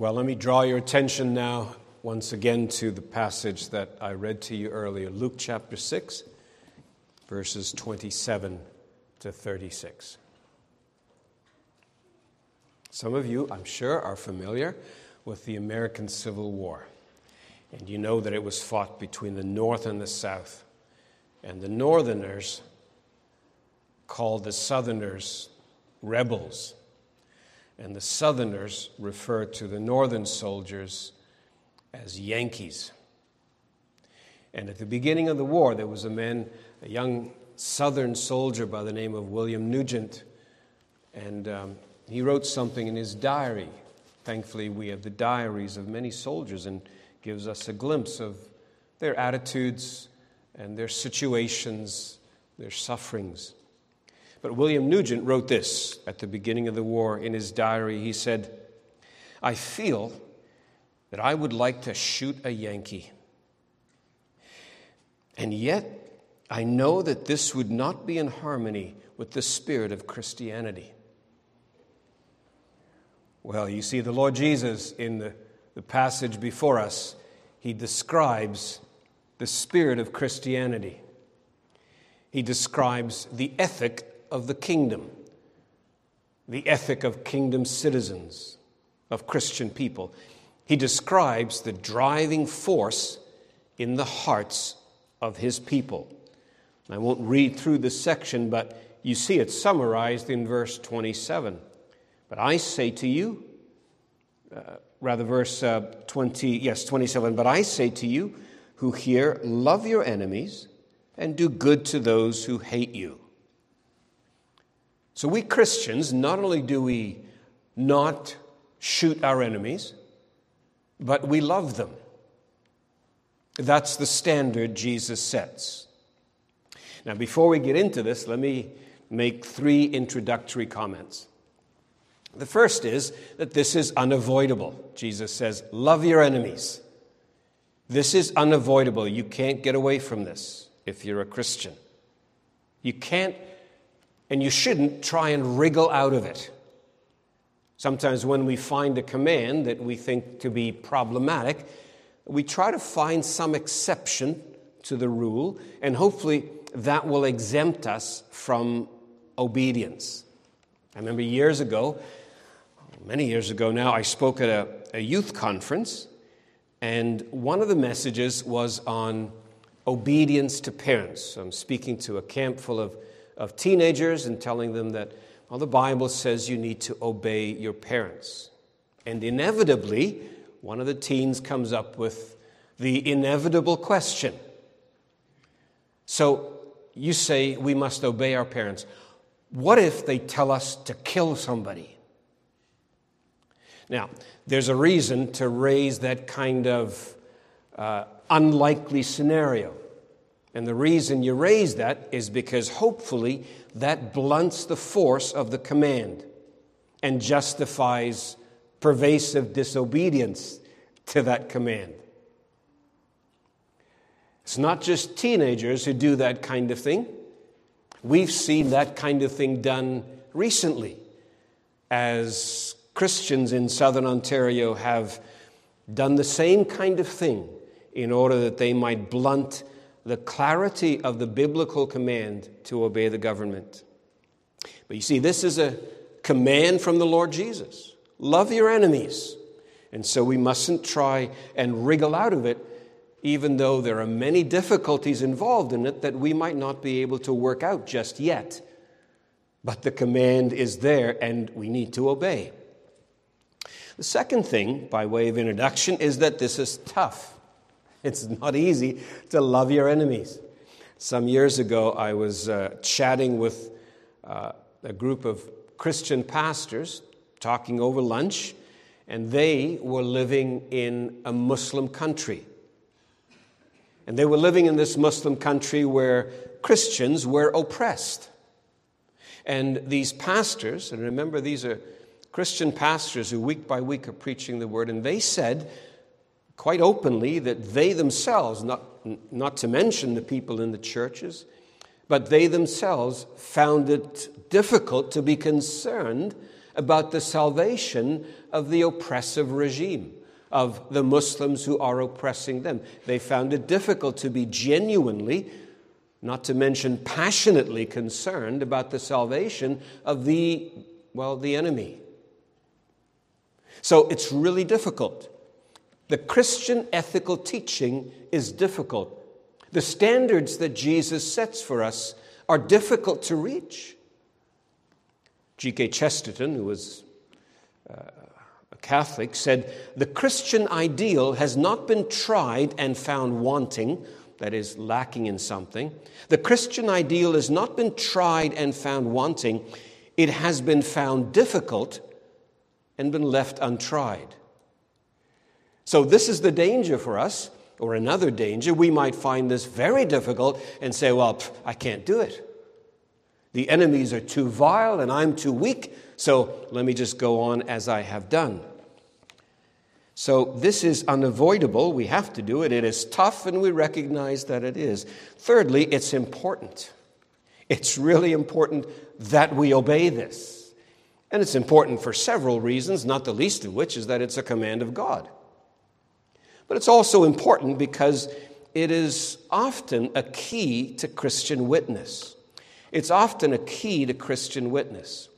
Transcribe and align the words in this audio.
Well, 0.00 0.14
let 0.14 0.24
me 0.24 0.34
draw 0.34 0.62
your 0.62 0.78
attention 0.78 1.34
now 1.34 1.76
once 2.02 2.32
again 2.32 2.68
to 2.68 2.90
the 2.90 3.02
passage 3.02 3.68
that 3.68 3.98
I 4.00 4.12
read 4.12 4.40
to 4.44 4.56
you 4.56 4.70
earlier 4.70 5.10
Luke 5.10 5.34
chapter 5.36 5.76
6, 5.76 6.22
verses 7.28 7.70
27 7.74 8.58
to 9.18 9.30
36. 9.30 10.16
Some 12.88 13.12
of 13.12 13.26
you, 13.26 13.46
I'm 13.50 13.64
sure, 13.64 14.00
are 14.00 14.16
familiar 14.16 14.74
with 15.26 15.44
the 15.44 15.56
American 15.56 16.08
Civil 16.08 16.50
War. 16.50 16.86
And 17.70 17.86
you 17.86 17.98
know 17.98 18.22
that 18.22 18.32
it 18.32 18.42
was 18.42 18.62
fought 18.62 18.98
between 18.98 19.34
the 19.34 19.44
North 19.44 19.84
and 19.84 20.00
the 20.00 20.06
South. 20.06 20.64
And 21.44 21.60
the 21.60 21.68
Northerners 21.68 22.62
called 24.06 24.44
the 24.44 24.52
Southerners 24.52 25.50
rebels 26.00 26.72
and 27.80 27.96
the 27.96 28.00
Southerners 28.00 28.90
refer 28.98 29.46
to 29.46 29.66
the 29.66 29.80
Northern 29.80 30.26
soldiers 30.26 31.12
as 31.94 32.20
Yankees. 32.20 32.92
And 34.52 34.68
at 34.68 34.78
the 34.78 34.86
beginning 34.86 35.28
of 35.28 35.38
the 35.38 35.44
war, 35.44 35.74
there 35.74 35.86
was 35.86 36.04
a 36.04 36.10
man, 36.10 36.48
a 36.82 36.88
young 36.88 37.32
Southern 37.56 38.14
soldier 38.14 38.66
by 38.66 38.82
the 38.82 38.92
name 38.92 39.14
of 39.14 39.30
William 39.30 39.70
Nugent, 39.70 40.24
and 41.14 41.48
um, 41.48 41.76
he 42.08 42.20
wrote 42.20 42.46
something 42.46 42.86
in 42.86 42.96
his 42.96 43.14
diary. 43.14 43.68
Thankfully, 44.24 44.68
we 44.68 44.88
have 44.88 45.02
the 45.02 45.10
diaries 45.10 45.76
of 45.76 45.88
many 45.88 46.10
soldiers 46.10 46.66
and 46.66 46.82
gives 47.22 47.48
us 47.48 47.68
a 47.68 47.72
glimpse 47.72 48.20
of 48.20 48.36
their 48.98 49.18
attitudes 49.18 50.08
and 50.54 50.76
their 50.76 50.88
situations, 50.88 52.18
their 52.58 52.70
sufferings. 52.70 53.54
But 54.42 54.56
William 54.56 54.88
Nugent 54.88 55.24
wrote 55.24 55.48
this 55.48 55.98
at 56.06 56.18
the 56.18 56.26
beginning 56.26 56.68
of 56.68 56.74
the 56.74 56.82
war 56.82 57.18
in 57.18 57.34
his 57.34 57.52
diary. 57.52 58.00
He 58.00 58.12
said, 58.12 58.58
I 59.42 59.54
feel 59.54 60.12
that 61.10 61.20
I 61.20 61.34
would 61.34 61.52
like 61.52 61.82
to 61.82 61.94
shoot 61.94 62.36
a 62.44 62.50
Yankee. 62.50 63.10
And 65.36 65.52
yet, 65.52 65.84
I 66.50 66.64
know 66.64 67.02
that 67.02 67.26
this 67.26 67.54
would 67.54 67.70
not 67.70 68.06
be 68.06 68.18
in 68.18 68.28
harmony 68.28 68.96
with 69.16 69.32
the 69.32 69.42
spirit 69.42 69.92
of 69.92 70.06
Christianity. 70.06 70.92
Well, 73.42 73.68
you 73.68 73.82
see, 73.82 74.00
the 74.00 74.12
Lord 74.12 74.34
Jesus 74.34 74.92
in 74.92 75.18
the, 75.18 75.34
the 75.74 75.82
passage 75.82 76.40
before 76.40 76.78
us, 76.78 77.16
he 77.58 77.72
describes 77.72 78.80
the 79.38 79.46
spirit 79.46 79.98
of 79.98 80.12
Christianity. 80.12 81.00
He 82.30 82.42
describes 82.42 83.26
the 83.32 83.52
ethic 83.58 84.09
of 84.30 84.46
the 84.46 84.54
kingdom, 84.54 85.10
the 86.48 86.66
ethic 86.68 87.04
of 87.04 87.24
kingdom 87.24 87.64
citizens, 87.64 88.56
of 89.10 89.26
Christian 89.26 89.70
people. 89.70 90.12
He 90.64 90.76
describes 90.76 91.62
the 91.62 91.72
driving 91.72 92.46
force 92.46 93.18
in 93.76 93.96
the 93.96 94.04
hearts 94.04 94.76
of 95.20 95.36
his 95.36 95.58
people. 95.58 96.08
I 96.90 96.98
won't 96.98 97.20
read 97.20 97.56
through 97.56 97.78
this 97.78 98.00
section, 98.00 98.50
but 98.50 98.82
you 99.02 99.14
see 99.14 99.38
it 99.38 99.50
summarized 99.50 100.28
in 100.28 100.46
verse 100.46 100.76
27. 100.78 101.58
But 102.28 102.38
I 102.38 102.56
say 102.56 102.90
to 102.90 103.06
you, 103.06 103.44
uh, 104.54 104.76
rather, 105.00 105.22
verse 105.22 105.62
uh, 105.62 105.82
20, 106.08 106.48
yes, 106.48 106.84
27, 106.84 107.36
but 107.36 107.46
I 107.46 107.62
say 107.62 107.90
to 107.90 108.08
you 108.08 108.34
who 108.76 108.90
hear, 108.90 109.40
love 109.44 109.86
your 109.86 110.04
enemies 110.04 110.66
and 111.16 111.36
do 111.36 111.48
good 111.48 111.84
to 111.86 112.00
those 112.00 112.44
who 112.44 112.58
hate 112.58 112.94
you. 112.94 113.19
So, 115.20 115.28
we 115.28 115.42
Christians, 115.42 116.14
not 116.14 116.38
only 116.38 116.62
do 116.62 116.80
we 116.80 117.18
not 117.76 118.34
shoot 118.78 119.22
our 119.22 119.42
enemies, 119.42 119.92
but 120.98 121.28
we 121.28 121.42
love 121.42 121.76
them. 121.76 121.90
That's 123.56 123.96
the 123.96 124.06
standard 124.06 124.74
Jesus 124.74 125.20
sets. 125.20 125.88
Now, 127.04 127.12
before 127.12 127.48
we 127.48 127.58
get 127.58 127.76
into 127.76 128.02
this, 128.02 128.26
let 128.28 128.38
me 128.38 128.70
make 129.10 129.44
three 129.44 129.84
introductory 129.84 130.64
comments. 130.64 131.26
The 132.34 132.46
first 132.46 132.86
is 132.86 133.12
that 133.36 133.52
this 133.52 133.76
is 133.76 133.92
unavoidable. 133.98 134.90
Jesus 134.94 135.34
says, 135.34 135.62
Love 135.70 136.02
your 136.02 136.22
enemies. 136.22 136.80
This 137.90 138.14
is 138.14 138.32
unavoidable. 138.36 139.06
You 139.06 139.24
can't 139.24 139.62
get 139.62 139.74
away 139.74 139.98
from 139.98 140.24
this 140.24 140.68
if 140.86 141.04
you're 141.04 141.20
a 141.20 141.26
Christian. 141.26 141.74
You 142.80 142.94
can't 142.94 143.36
and 144.30 144.42
you 144.42 144.48
shouldn't 144.48 145.02
try 145.02 145.30
and 145.30 145.58
wriggle 145.58 145.90
out 145.90 146.12
of 146.12 146.24
it. 146.24 146.50
Sometimes, 147.76 148.24
when 148.24 148.46
we 148.46 148.56
find 148.56 148.96
a 148.98 149.02
command 149.02 149.66
that 149.66 149.82
we 149.82 149.96
think 149.96 150.40
to 150.40 150.50
be 150.50 150.70
problematic, 150.70 151.66
we 152.26 152.42
try 152.42 152.70
to 152.70 152.78
find 152.78 153.24
some 153.24 153.54
exception 153.54 154.40
to 154.82 154.96
the 154.96 155.08
rule, 155.08 155.58
and 155.82 155.96
hopefully 155.96 156.44
that 156.74 157.06
will 157.06 157.24
exempt 157.24 157.86
us 157.86 158.22
from 158.30 158.88
obedience. 159.38 160.24
I 160.94 160.98
remember 160.98 161.22
years 161.22 161.60
ago, 161.60 161.98
many 163.04 163.26
years 163.26 163.50
ago 163.50 163.72
now, 163.72 163.92
I 163.92 164.02
spoke 164.02 164.40
at 164.40 164.48
a, 164.48 164.68
a 164.94 165.00
youth 165.00 165.34
conference, 165.34 166.06
and 166.80 167.24
one 167.30 167.62
of 167.62 167.68
the 167.68 167.76
messages 167.76 168.44
was 168.44 168.80
on 168.86 169.32
obedience 169.86 170.60
to 170.60 170.72
parents. 170.72 171.36
I'm 171.36 171.52
speaking 171.52 171.96
to 171.98 172.18
a 172.18 172.22
camp 172.22 172.60
full 172.60 172.78
of 172.78 172.94
of 173.36 173.56
teenagers 173.56 174.26
and 174.26 174.40
telling 174.40 174.72
them 174.72 174.90
that, 174.90 175.12
well, 175.48 175.58
the 175.58 175.66
Bible 175.66 176.08
says 176.08 176.48
you 176.48 176.56
need 176.56 176.80
to 176.82 176.96
obey 177.00 177.46
your 177.46 177.72
parents. 177.72 178.50
And 179.06 179.24
inevitably, 179.24 180.20
one 180.60 180.80
of 180.80 180.86
the 180.86 180.94
teens 180.94 181.40
comes 181.40 181.72
up 181.72 181.98
with 181.98 182.36
the 182.78 183.10
inevitable 183.10 183.76
question. 183.76 184.34
So 186.06 186.58
you 186.94 187.12
say 187.12 187.56
we 187.56 187.74
must 187.74 188.04
obey 188.04 188.34
our 188.34 188.44
parents. 188.44 188.86
What 189.50 189.78
if 189.78 190.06
they 190.06 190.18
tell 190.18 190.50
us 190.50 190.76
to 190.76 190.94
kill 190.94 191.36
somebody? 191.36 191.96
Now, 193.88 194.10
there's 194.46 194.68
a 194.68 194.76
reason 194.76 195.32
to 195.32 195.48
raise 195.48 196.00
that 196.00 196.26
kind 196.26 196.66
of 196.66 197.14
uh, 197.76 198.04
unlikely 198.28 199.02
scenario. 199.02 199.74
And 200.54 200.66
the 200.66 200.74
reason 200.74 201.22
you 201.22 201.34
raise 201.34 201.76
that 201.76 202.08
is 202.10 202.28
because 202.28 202.68
hopefully 202.68 203.44
that 203.74 204.12
blunts 204.12 204.64
the 204.64 204.76
force 204.76 205.32
of 205.32 205.50
the 205.50 205.58
command 205.58 206.24
and 207.02 207.20
justifies 207.20 208.36
pervasive 208.80 209.52
disobedience 209.52 210.58
to 211.06 211.22
that 211.22 211.48
command. 211.48 211.94
It's 214.42 214.58
not 214.58 214.80
just 214.80 215.16
teenagers 215.16 215.84
who 215.84 215.92
do 215.92 216.16
that 216.16 216.42
kind 216.42 216.70
of 216.70 216.80
thing. 216.80 217.06
We've 218.02 218.32
seen 218.32 218.70
that 218.70 218.96
kind 218.96 219.22
of 219.22 219.30
thing 219.30 219.62
done 219.62 220.02
recently 220.32 220.96
as 221.90 222.74
Christians 222.94 223.52
in 223.52 223.68
southern 223.68 224.06
Ontario 224.06 224.74
have 224.74 225.20
done 225.92 226.16
the 226.16 226.24
same 226.24 226.64
kind 226.64 226.98
of 226.98 227.06
thing 227.06 227.48
in 227.92 228.10
order 228.10 228.40
that 228.40 228.58
they 228.58 228.72
might 228.72 229.10
blunt 229.10 229.62
the 230.10 230.16
clarity 230.16 231.00
of 231.02 231.20
the 231.20 231.26
biblical 231.28 231.86
command 231.86 232.48
to 232.64 232.82
obey 232.82 233.06
the 233.06 233.16
government. 233.16 233.84
But 234.88 234.96
you 234.96 235.02
see, 235.02 235.20
this 235.20 235.44
is 235.44 235.56
a 235.56 235.78
command 236.24 236.80
from 236.80 236.98
the 236.98 237.06
Lord 237.06 237.30
Jesus 237.30 237.94
love 238.18 238.52
your 238.52 238.68
enemies. 238.68 239.36
And 239.92 240.04
so 240.04 240.24
we 240.24 240.36
mustn't 240.36 240.84
try 240.84 241.30
and 241.54 241.86
wriggle 241.86 242.16
out 242.16 242.32
of 242.32 242.44
it, 242.44 242.58
even 243.22 243.56
though 243.56 243.80
there 243.80 244.00
are 244.00 244.06
many 244.06 244.42
difficulties 244.42 245.22
involved 245.22 245.72
in 245.72 245.86
it 245.86 246.02
that 246.02 246.14
we 246.14 246.32
might 246.32 246.56
not 246.56 246.82
be 246.82 247.02
able 247.02 247.20
to 247.20 247.32
work 247.32 247.62
out 247.62 247.86
just 247.86 248.18
yet. 248.18 248.60
But 249.62 249.82
the 249.82 249.92
command 249.92 250.52
is 250.52 250.78
there, 250.78 251.16
and 251.22 251.50
we 251.50 251.68
need 251.68 251.92
to 251.92 252.10
obey. 252.10 252.50
The 253.96 254.02
second 254.02 254.44
thing, 254.44 254.88
by 254.88 255.06
way 255.06 255.28
of 255.28 255.38
introduction, 255.38 255.98
is 255.98 256.18
that 256.18 256.40
this 256.40 256.58
is 256.58 256.78
tough. 256.78 257.39
It's 258.04 258.28
not 258.28 258.56
easy 258.56 259.00
to 259.28 259.40
love 259.40 259.70
your 259.70 259.88
enemies. 259.88 260.38
Some 260.96 261.28
years 261.28 261.58
ago, 261.58 261.92
I 261.92 262.14
was 262.14 262.48
uh, 262.48 262.76
chatting 262.80 263.38
with 263.38 263.70
uh, 264.24 264.52
a 264.82 264.92
group 264.92 265.26
of 265.26 265.42
Christian 265.76 266.24
pastors, 266.24 267.02
talking 267.40 267.80
over 267.80 268.00
lunch, 268.00 268.54
and 269.06 269.30
they 269.30 269.78
were 269.82 270.02
living 270.02 270.62
in 270.70 271.20
a 271.26 271.32
Muslim 271.32 271.88
country. 271.88 272.46
And 274.06 274.18
they 274.18 274.24
were 274.24 274.38
living 274.38 274.66
in 274.66 274.76
this 274.76 274.96
Muslim 274.96 275.36
country 275.36 275.84
where 275.84 276.30
Christians 276.62 277.26
were 277.26 277.48
oppressed. 277.50 278.30
And 279.44 279.82
these 279.86 280.12
pastors, 280.12 280.92
and 280.92 281.02
remember, 281.02 281.40
these 281.40 281.64
are 281.66 281.80
Christian 282.32 282.72
pastors 282.72 283.30
who 283.30 283.40
week 283.40 283.66
by 283.66 283.80
week 283.80 284.08
are 284.08 284.12
preaching 284.12 284.58
the 284.58 284.68
word, 284.68 284.88
and 284.88 285.02
they 285.02 285.20
said 285.20 285.70
quite 286.60 286.82
openly 286.82 287.38
that 287.38 287.72
they 287.72 287.94
themselves, 287.94 288.62
not, 288.62 288.82
not 289.32 289.56
to 289.56 289.66
mention 289.66 290.12
the 290.12 290.20
people 290.20 290.60
in 290.60 290.72
the 290.72 290.76
churches, 290.76 291.46
but 292.06 292.28
they 292.28 292.46
themselves 292.46 293.24
found 293.38 293.88
it 293.88 294.50
difficult 294.50 295.10
to 295.10 295.22
be 295.22 295.36
concerned 295.36 296.34
about 296.74 297.12
the 297.12 297.20
salvation 297.20 298.26
of 298.52 298.68
the 298.68 298.82
oppressive 298.82 299.52
regime, 299.52 300.12
of 300.52 300.92
the 300.92 301.02
Muslims 301.02 301.64
who 301.64 301.78
are 301.78 301.98
oppressing 302.00 302.62
them. 302.62 302.82
They 303.06 303.18
found 303.18 303.54
it 303.54 303.66
difficult 303.66 304.18
to 304.18 304.28
be 304.28 304.44
genuinely, 304.44 305.50
not 306.20 306.44
to 306.44 306.52
mention 306.52 306.98
passionately 306.98 307.86
concerned 307.86 308.62
about 308.62 308.90
the 308.90 308.98
salvation 308.98 309.80
of 310.04 310.26
the, 310.26 310.70
well, 311.14 311.38
the 311.38 311.56
enemy. 311.56 312.02
So 313.80 314.08
it's 314.08 314.30
really 314.30 314.64
difficult. 314.64 315.30
The 316.10 316.18
Christian 316.18 316.88
ethical 316.92 317.36
teaching 317.36 318.10
is 318.32 318.50
difficult. 318.50 319.16
The 319.70 319.80
standards 319.80 320.56
that 320.56 320.74
Jesus 320.74 321.32
sets 321.32 321.62
for 321.62 321.84
us 321.84 322.16
are 322.48 322.58
difficult 322.58 323.22
to 323.24 323.36
reach. 323.36 323.96
G.K. 325.56 325.86
Chesterton, 325.86 326.56
who 326.56 326.64
was 326.64 327.04
uh, 327.88 328.10
a 328.72 328.76
Catholic, 328.82 329.36
said 329.36 329.72
The 329.96 330.06
Christian 330.06 330.66
ideal 330.66 331.34
has 331.34 331.56
not 331.56 331.86
been 331.86 332.08
tried 332.08 332.74
and 332.76 332.98
found 332.98 333.40
wanting, 333.40 334.04
that 334.38 334.52
is, 334.52 334.76
lacking 334.76 335.26
in 335.26 335.38
something. 335.38 335.94
The 336.28 336.38
Christian 336.38 336.90
ideal 336.90 337.34
has 337.34 337.50
not 337.50 337.76
been 337.76 337.94
tried 337.94 338.52
and 338.54 338.74
found 338.74 339.12
wanting, 339.12 339.64
it 340.16 340.30
has 340.30 340.60
been 340.60 340.82
found 340.82 341.32
difficult 341.32 342.00
and 342.98 343.12
been 343.12 343.22
left 343.22 343.60
untried. 343.62 344.34
So, 345.90 346.04
this 346.04 346.28
is 346.28 346.40
the 346.40 346.52
danger 346.52 346.98
for 346.98 347.18
us, 347.18 347.50
or 347.80 347.96
another 347.96 348.30
danger. 348.30 348.72
We 348.72 348.92
might 348.92 349.16
find 349.16 349.50
this 349.50 349.64
very 349.64 350.04
difficult 350.04 350.64
and 350.80 350.94
say, 350.94 351.10
Well, 351.10 351.34
pff, 351.34 351.50
I 351.64 351.72
can't 351.72 352.06
do 352.06 352.20
it. 352.20 352.48
The 353.54 353.68
enemies 353.68 354.12
are 354.12 354.20
too 354.20 354.48
vile 354.48 355.00
and 355.00 355.10
I'm 355.10 355.34
too 355.34 355.50
weak, 355.50 355.92
so 356.14 356.68
let 356.70 356.84
me 356.84 356.94
just 356.94 357.18
go 357.18 357.40
on 357.40 357.62
as 357.62 357.88
I 357.88 358.02
have 358.02 358.28
done. 358.28 358.60
So, 360.14 360.54
this 360.58 360.84
is 360.84 361.04
unavoidable. 361.08 361.92
We 361.92 362.06
have 362.06 362.32
to 362.34 362.42
do 362.42 362.62
it. 362.62 362.70
It 362.70 362.84
is 362.84 363.04
tough, 363.06 363.46
and 363.46 363.60
we 363.60 363.72
recognize 363.72 364.44
that 364.44 364.62
it 364.62 364.76
is. 364.76 365.06
Thirdly, 365.38 365.86
it's 365.86 366.14
important. 366.14 366.92
It's 367.68 367.98
really 367.98 368.30
important 368.30 368.86
that 369.18 369.56
we 369.56 369.74
obey 369.74 370.08
this. 370.08 370.72
And 371.32 371.42
it's 371.42 371.56
important 371.56 372.00
for 372.00 372.12
several 372.12 372.60
reasons, 372.60 373.04
not 373.04 373.24
the 373.24 373.34
least 373.34 373.64
of 373.64 373.74
which 373.74 373.96
is 373.96 374.06
that 374.06 374.22
it's 374.22 374.36
a 374.36 374.42
command 374.44 374.82
of 374.82 374.94
God. 374.94 375.28
But 376.70 376.76
it's 376.76 376.86
also 376.86 377.24
important 377.24 377.78
because 377.78 378.32
it 378.74 378.92
is 378.92 379.38
often 379.50 380.12
a 380.14 380.22
key 380.22 380.94
to 380.98 381.08
Christian 381.08 381.66
witness. 381.66 382.36
It's 382.92 383.10
often 383.10 383.52
a 383.52 383.58
key 383.58 384.06
to 384.06 384.14
Christian 384.14 384.70
witness. 384.70 385.28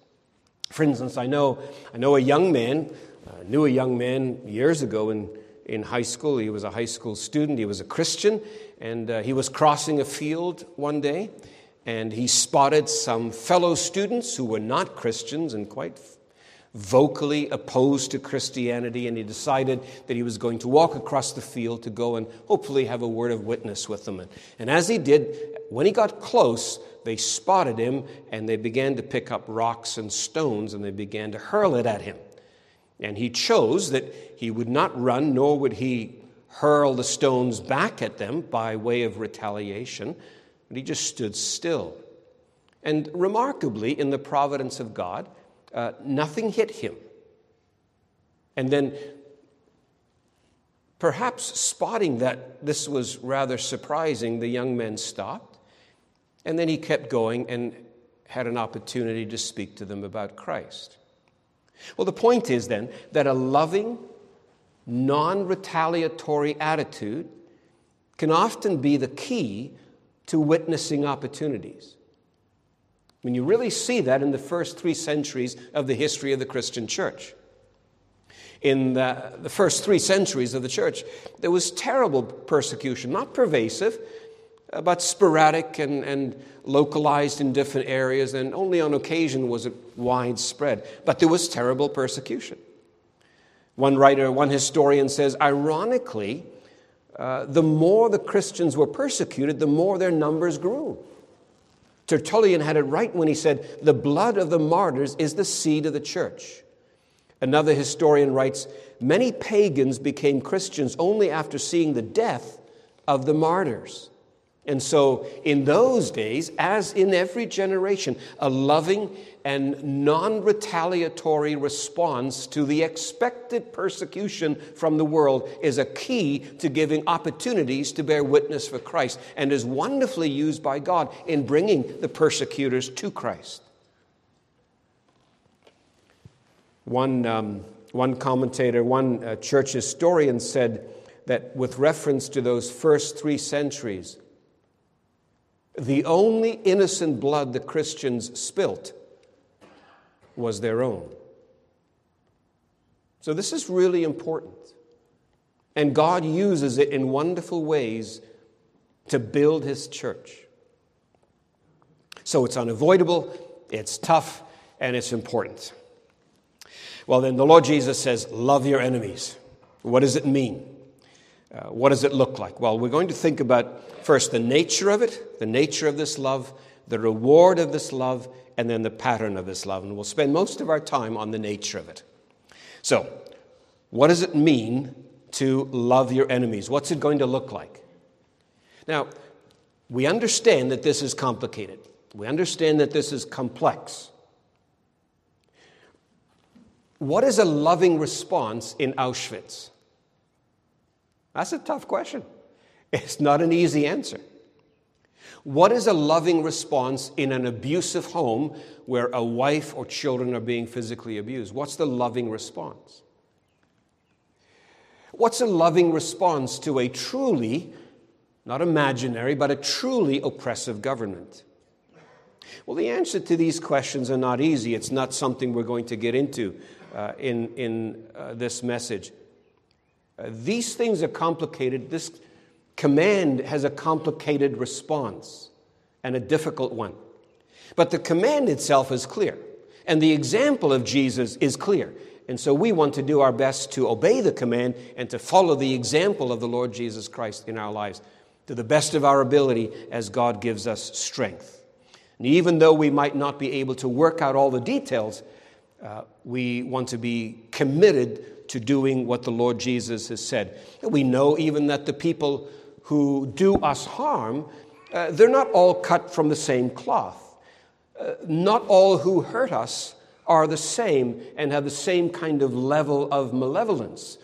For 0.69 0.83
instance, 0.83 1.17
I 1.17 1.27
know, 1.27 1.59
I 1.95 1.97
know 1.97 2.17
a 2.17 2.21
young 2.21 2.53
man, 2.53 2.91
uh, 3.27 3.45
knew 3.45 3.65
a 3.65 3.71
young 3.71 3.97
man 3.97 4.47
years 4.47 4.83
ago 4.83 5.09
in, 5.09 5.31
in 5.65 5.83
high 5.83 6.03
school. 6.03 6.37
He 6.37 6.51
was 6.51 6.65
a 6.65 6.71
high 6.71 6.85
school 6.85 7.17
student, 7.17 7.59
he 7.59 7.65
was 7.65 7.81
a 7.81 7.85
Christian, 7.85 8.39
and 8.79 9.11
uh, 9.11 9.23
he 9.23 9.33
was 9.33 9.49
crossing 9.49 10.03
a 10.03 10.05
field 10.05 10.67
one 10.77 11.01
day, 11.01 11.31
and 11.87 12.13
he 12.13 12.27
spotted 12.27 12.91
some 12.91 13.31
fellow 13.31 13.75
students 13.75 14.37
who 14.37 14.45
were 14.45 14.61
not 14.61 14.97
Christians 14.97 15.55
and 15.55 15.67
quite 15.67 15.99
vocally 16.75 17.51
opposed 17.51 18.13
to 18.13 18.19
Christianity, 18.19 19.07
and 19.07 19.17
he 19.17 19.23
decided 19.23 19.81
that 20.07 20.17
he 20.17 20.23
was 20.23 20.39
going 20.39 20.59
to 20.61 20.69
walk 20.69 20.95
across 20.95 21.33
the 21.33 21.41
field 21.43 21.83
to 21.83 21.91
go 21.91 22.17
and 22.17 22.27
hopefully 22.47 22.87
have 22.87 23.03
a 23.03 23.09
word 23.09 23.31
of 23.31 23.45
witness 23.45 23.89
with 23.89 24.05
them. 24.05 24.23
And 24.59 24.71
as 24.71 24.89
he 24.89 24.99
did, 24.99 25.37
when 25.69 25.85
he 25.85 25.93
got 25.93 26.21
close, 26.21 26.79
they 27.05 27.17
spotted 27.17 27.79
him 27.79 28.05
and 28.31 28.49
they 28.49 28.57
began 28.57 28.97
to 28.97 29.03
pick 29.03 29.31
up 29.31 29.45
rocks 29.47 29.99
and 29.99 30.11
stones 30.11 30.73
and 30.73 30.85
they 30.85 30.91
began 30.91 31.33
to 31.33 31.39
hurl 31.39 31.75
it 31.75 31.87
at 31.87 32.03
him. 32.03 32.17
And 33.01 33.19
he 33.19 33.31
chose 33.31 33.91
that 33.91 34.15
he 34.37 34.51
would 34.51 34.69
not 34.69 34.99
run, 34.99 35.35
nor 35.35 35.59
would 35.59 35.75
he 35.75 36.23
hurl 36.49 36.95
the 36.95 37.05
stones 37.05 37.61
back 37.61 38.01
at 38.01 38.19
them 38.19 38.43
by 38.43 38.77
way 38.77 39.03
of 39.03 39.19
retaliation, 39.19 40.15
but 40.69 40.77
he 40.77 40.83
just 40.83 41.07
stood 41.07 41.35
still. 41.35 41.97
And 42.83 43.09
remarkably, 43.13 43.99
in 43.99 44.11
the 44.11 44.19
providence 44.19 44.81
of 44.81 44.95
God, 44.95 45.29
uh, 45.75 45.93
nothing 46.05 46.51
hit 46.51 46.71
him. 46.71 46.95
And 48.57 48.71
then, 48.71 48.95
perhaps 50.99 51.59
spotting 51.59 52.19
that 52.19 52.65
this 52.65 52.89
was 52.89 53.19
rather 53.19 53.59
surprising, 53.59 54.41
the 54.41 54.49
young 54.49 54.77
men 54.77 54.97
stopped 54.97 55.53
and 56.45 56.59
then 56.59 56.69
he 56.69 56.77
kept 56.77 57.09
going 57.09 57.49
and 57.49 57.75
had 58.29 58.47
an 58.47 58.57
opportunity 58.57 59.27
to 59.27 59.39
speak 59.39 59.77
to 59.77 59.85
them 59.85 60.05
about 60.05 60.37
Christ. 60.37 60.97
Well, 61.97 62.05
the 62.05 62.13
point 62.13 62.51
is 62.51 62.69
then 62.69 62.91
that 63.13 63.27
a 63.27 63.33
loving, 63.33 63.99
non 64.87 65.47
retaliatory 65.47 66.59
attitude 66.61 67.29
can 68.17 68.31
often 68.31 68.79
be 68.79 68.97
the 68.97 69.09
key 69.09 69.73
to 70.27 70.39
witnessing 70.39 71.05
opportunities. 71.05 71.97
When 73.23 73.35
you 73.35 73.45
really 73.45 73.71
see 73.71 74.01
that 74.03 74.23
in 74.23 74.33
the 74.33 74.39
first 74.39 74.79
three 74.79 74.95
centuries 74.95 75.57
of 75.75 75.87
the 75.87 75.95
history 75.95 76.33
of 76.33 76.39
the 76.39 76.47
Christian 76.47 76.87
church. 76.87 77.35
In 78.61 78.93
the, 78.93 79.33
the 79.41 79.49
first 79.49 79.85
three 79.85 79.99
centuries 79.99 80.55
of 80.55 80.63
the 80.63 80.69
church, 80.69 81.03
there 81.41 81.51
was 81.51 81.71
terrible 81.73 82.23
persecution, 82.23 83.11
not 83.11 83.35
pervasive, 83.35 83.99
but 84.83 85.03
sporadic 85.03 85.79
and, 85.79 86.05
and 86.05 86.41
localized 86.65 87.41
in 87.41 87.53
different 87.53 87.89
areas, 87.89 88.35
and 88.35 88.55
only 88.55 88.81
on 88.81 88.95
occasion 88.95 89.49
was 89.49 89.67
it 89.67 89.75
widespread. 89.97 90.87
But 91.05 91.19
there 91.19 91.29
was 91.29 91.49
terrible 91.49 91.89
persecution. 91.89 92.59
One 93.75 93.97
writer, 93.97 94.31
one 94.31 94.51
historian 94.51 95.09
says, 95.09 95.37
ironically, 95.41 96.45
uh, 97.17 97.47
the 97.47 97.63
more 97.63 98.09
the 98.11 98.19
Christians 98.19 98.77
were 98.77 98.87
persecuted, 98.87 99.59
the 99.59 99.67
more 99.67 99.99
their 99.99 100.11
numbers 100.11 100.59
grew. 100.59 100.99
Tertullian 102.13 102.61
had 102.61 102.77
it 102.77 102.83
right 102.83 103.15
when 103.17 103.27
he 103.27 103.35
said, 103.35 103.67
The 103.81 103.95
blood 103.95 104.37
of 104.37 104.51
the 104.51 104.59
martyrs 104.59 105.17
is 105.19 105.35
the 105.35 105.47
seed 105.47 105.87
of 105.87 105.95
the 105.95 106.01
church. 106.01 106.63
Another 107.41 107.73
historian 107.73 108.35
writes, 108.35 108.69
Many 109.01 109.33
pagans 109.33 109.99
became 109.99 110.43
Christians 110.43 110.95
only 110.99 111.31
after 111.31 111.57
seeing 111.57 111.95
the 111.95 112.03
death 112.03 112.59
of 113.09 113.25
the 113.25 113.33
martyrs. 113.33 114.11
And 114.65 114.81
so, 114.81 115.27
in 115.43 115.65
those 115.65 116.13
days, 116.13 116.53
as 116.57 116.93
in 116.93 117.13
every 117.15 117.47
generation, 117.47 118.17
a 118.39 118.49
loving 118.49 119.11
and 119.45 120.05
non 120.05 120.45
retaliatory 120.45 121.57
response 121.57 122.47
to 122.49 122.65
the 122.65 122.85
expected 122.85 123.73
persecution 123.73 124.55
from 124.77 124.99
the 124.99 125.05
world 125.05 125.49
is 125.63 125.79
a 125.79 125.85
key 125.85 126.39
to 126.61 126.69
giving 126.69 127.03
opportunities 127.09 127.91
to 127.93 128.05
bear 128.05 128.23
witness 128.23 128.69
for 128.69 128.79
Christ 128.79 129.19
and 129.37 129.51
is 129.51 129.65
wonderfully 129.65 130.31
used 130.31 130.63
by 130.63 130.79
God 130.79 131.13
in 131.27 131.45
bringing 131.45 132.01
the 132.01 132.09
persecutors 132.09 132.89
to 132.91 133.11
Christ. 133.11 133.63
One, 136.85 137.27
um, 137.27 137.65
one 137.91 138.15
commentator, 138.15 138.85
one 138.85 139.25
uh, 139.25 139.37
church 139.37 139.73
historian 139.73 140.39
said 140.39 140.89
that 141.27 141.57
with 141.57 141.79
reference 141.79 142.29
to 142.29 142.41
those 142.41 142.71
first 142.71 143.19
three 143.19 143.39
centuries, 143.39 144.19
the 145.79 146.05
only 146.05 146.53
innocent 146.53 147.21
blood 147.21 147.53
the 147.53 147.61
Christians 147.61 148.39
spilt 148.39 148.93
was 150.37 150.61
their 150.61 150.83
own. 150.83 151.09
So, 153.21 153.33
this 153.33 153.53
is 153.53 153.71
really 153.71 154.03
important. 154.03 154.55
And 155.75 155.95
God 155.95 156.25
uses 156.25 156.79
it 156.79 156.91
in 156.91 157.09
wonderful 157.09 157.65
ways 157.65 158.21
to 159.09 159.19
build 159.19 159.65
His 159.65 159.89
church. 159.89 160.39
So, 162.25 162.45
it's 162.45 162.57
unavoidable, 162.57 163.65
it's 163.71 163.97
tough, 163.97 164.43
and 164.81 164.97
it's 164.97 165.13
important. 165.13 165.73
Well, 167.07 167.21
then, 167.21 167.37
the 167.37 167.47
Lord 167.47 167.65
Jesus 167.65 167.99
says, 167.99 168.31
Love 168.31 168.67
your 168.67 168.81
enemies. 168.81 169.37
What 169.83 170.01
does 170.01 170.17
it 170.17 170.27
mean? 170.27 170.72
Uh, 171.55 171.69
what 171.69 171.91
does 171.91 172.03
it 172.03 172.15
look 172.15 172.39
like? 172.39 172.61
Well, 172.61 172.79
we're 172.79 172.89
going 172.89 173.09
to 173.09 173.15
think 173.15 173.41
about 173.41 174.05
first 174.05 174.31
the 174.31 174.39
nature 174.39 174.89
of 174.89 175.03
it, 175.03 175.39
the 175.39 175.47
nature 175.47 175.87
of 175.87 175.99
this 175.99 176.19
love, 176.19 176.53
the 176.89 176.99
reward 176.99 177.59
of 177.59 177.73
this 177.73 177.93
love, 177.93 178.27
and 178.57 178.71
then 178.71 178.83
the 178.83 178.91
pattern 178.91 179.37
of 179.37 179.45
this 179.45 179.67
love. 179.67 179.85
And 179.85 179.95
we'll 179.95 180.05
spend 180.05 180.33
most 180.33 180.61
of 180.61 180.71
our 180.71 180.81
time 180.81 181.17
on 181.17 181.31
the 181.31 181.39
nature 181.39 181.79
of 181.79 181.89
it. 181.89 182.03
So, 182.81 183.13
what 183.91 184.09
does 184.09 184.23
it 184.23 184.35
mean 184.35 184.95
to 185.33 185.65
love 185.73 186.13
your 186.13 186.31
enemies? 186.31 186.71
What's 186.71 186.91
it 186.91 187.01
going 187.01 187.19
to 187.19 187.27
look 187.27 187.53
like? 187.53 187.85
Now, 188.89 189.09
we 189.91 190.07
understand 190.07 190.71
that 190.71 190.83
this 190.83 191.03
is 191.03 191.13
complicated, 191.13 191.81
we 192.15 192.27
understand 192.27 192.81
that 192.81 192.93
this 192.93 193.13
is 193.13 193.25
complex. 193.25 194.09
What 196.99 197.25
is 197.25 197.41
a 197.41 197.45
loving 197.45 197.99
response 197.99 198.77
in 198.79 198.93
Auschwitz? 198.93 199.72
That's 201.35 201.53
a 201.53 201.59
tough 201.59 201.89
question. 201.89 202.23
It's 202.93 203.21
not 203.21 203.41
an 203.41 203.53
easy 203.53 203.87
answer. 203.87 204.21
What 205.45 205.73
is 205.73 205.87
a 205.87 205.93
loving 205.93 206.43
response 206.43 207.11
in 207.17 207.33
an 207.33 207.47
abusive 207.47 208.07
home 208.07 208.57
where 208.87 209.09
a 209.09 209.25
wife 209.25 209.75
or 209.75 209.85
children 209.87 210.35
are 210.35 210.41
being 210.41 210.67
physically 210.67 211.19
abused? 211.19 211.53
What's 211.53 211.77
the 211.77 211.87
loving 211.87 212.31
response? 212.31 213.03
What's 215.13 215.41
a 215.41 215.47
loving 215.47 215.93
response 215.93 216.59
to 216.61 216.79
a 216.79 216.89
truly, 216.89 217.73
not 218.45 218.63
imaginary, 218.63 219.35
but 219.35 219.51
a 219.51 219.57
truly 219.57 220.21
oppressive 220.21 220.81
government? 220.81 221.43
Well, 222.67 222.77
the 222.77 222.89
answer 222.91 223.19
to 223.19 223.37
these 223.37 223.59
questions 223.59 224.11
are 224.11 224.17
not 224.17 224.41
easy. 224.41 224.75
It's 224.75 224.91
not 224.91 225.13
something 225.13 225.53
we're 225.53 225.63
going 225.65 225.87
to 225.87 225.97
get 225.97 226.15
into 226.15 226.61
uh, 226.95 227.13
in, 227.19 227.49
in 227.57 228.05
uh, 228.15 228.35
this 228.35 228.63
message. 228.63 229.13
These 230.29 230.75
things 230.75 231.03
are 231.03 231.09
complicated. 231.09 231.91
This 231.91 232.13
command 232.77 233.41
has 233.41 233.65
a 233.65 233.71
complicated 233.71 234.59
response 234.59 235.51
and 236.03 236.17
a 236.17 236.21
difficult 236.21 236.73
one. 236.73 236.95
But 237.77 237.91
the 237.91 237.99
command 237.99 238.49
itself 238.49 238.93
is 238.93 239.07
clear, 239.07 239.39
and 239.87 240.01
the 240.01 240.13
example 240.13 240.73
of 240.73 240.85
Jesus 240.85 241.37
is 241.37 241.57
clear. 241.57 241.95
And 242.29 242.39
so 242.39 242.55
we 242.55 242.73
want 242.73 242.95
to 242.95 243.03
do 243.03 243.21
our 243.21 243.33
best 243.33 243.73
to 243.73 243.89
obey 243.89 244.21
the 244.21 244.33
command 244.33 244.75
and 244.97 245.11
to 245.11 245.19
follow 245.19 245.55
the 245.55 245.75
example 245.75 246.33
of 246.33 246.41
the 246.41 246.49
Lord 246.49 246.73
Jesus 246.73 247.09
Christ 247.09 247.49
in 247.49 247.59
our 247.59 247.73
lives 247.73 248.01
to 248.47 248.55
the 248.55 248.65
best 248.65 248.95
of 248.95 249.05
our 249.05 249.21
ability 249.21 249.71
as 249.91 250.09
God 250.09 250.41
gives 250.41 250.67
us 250.67 250.97
strength. 250.99 251.63
And 252.19 252.27
even 252.27 252.59
though 252.59 252.73
we 252.73 252.91
might 252.91 253.17
not 253.17 253.39
be 253.39 253.53
able 253.53 253.75
to 253.77 253.89
work 253.89 254.23
out 254.23 254.37
all 254.37 254.51
the 254.51 254.61
details, 254.61 255.23
uh, 255.83 256.03
we 256.25 256.63
want 256.63 256.89
to 256.89 256.99
be 256.99 257.41
committed 257.51 258.25
to 258.53 258.61
doing 258.61 259.07
what 259.07 259.23
the 259.23 259.31
Lord 259.31 259.59
Jesus 259.59 260.09
has 260.09 260.23
said. 260.23 260.61
We 260.83 261.05
know 261.05 261.39
even 261.39 261.69
that 261.69 261.87
the 261.87 261.95
people 261.95 262.51
who 262.83 263.33
do 263.35 263.55
us 263.55 263.87
harm, 263.87 264.45
uh, 264.93 265.11
they're 265.11 265.31
not 265.31 265.51
all 265.53 265.73
cut 265.73 266.13
from 266.13 266.29
the 266.29 266.37
same 266.37 266.69
cloth. 266.69 267.35
Uh, 267.99 268.13
not 268.29 268.67
all 268.67 268.99
who 268.99 269.23
hurt 269.23 269.53
us 269.53 269.95
are 270.27 270.47
the 270.47 270.59
same 270.59 271.23
and 271.39 271.51
have 271.51 271.65
the 271.65 271.71
same 271.71 272.11
kind 272.11 272.43
of 272.43 272.55
level 272.55 273.09
of 273.11 273.33
malevolence. 273.33 274.19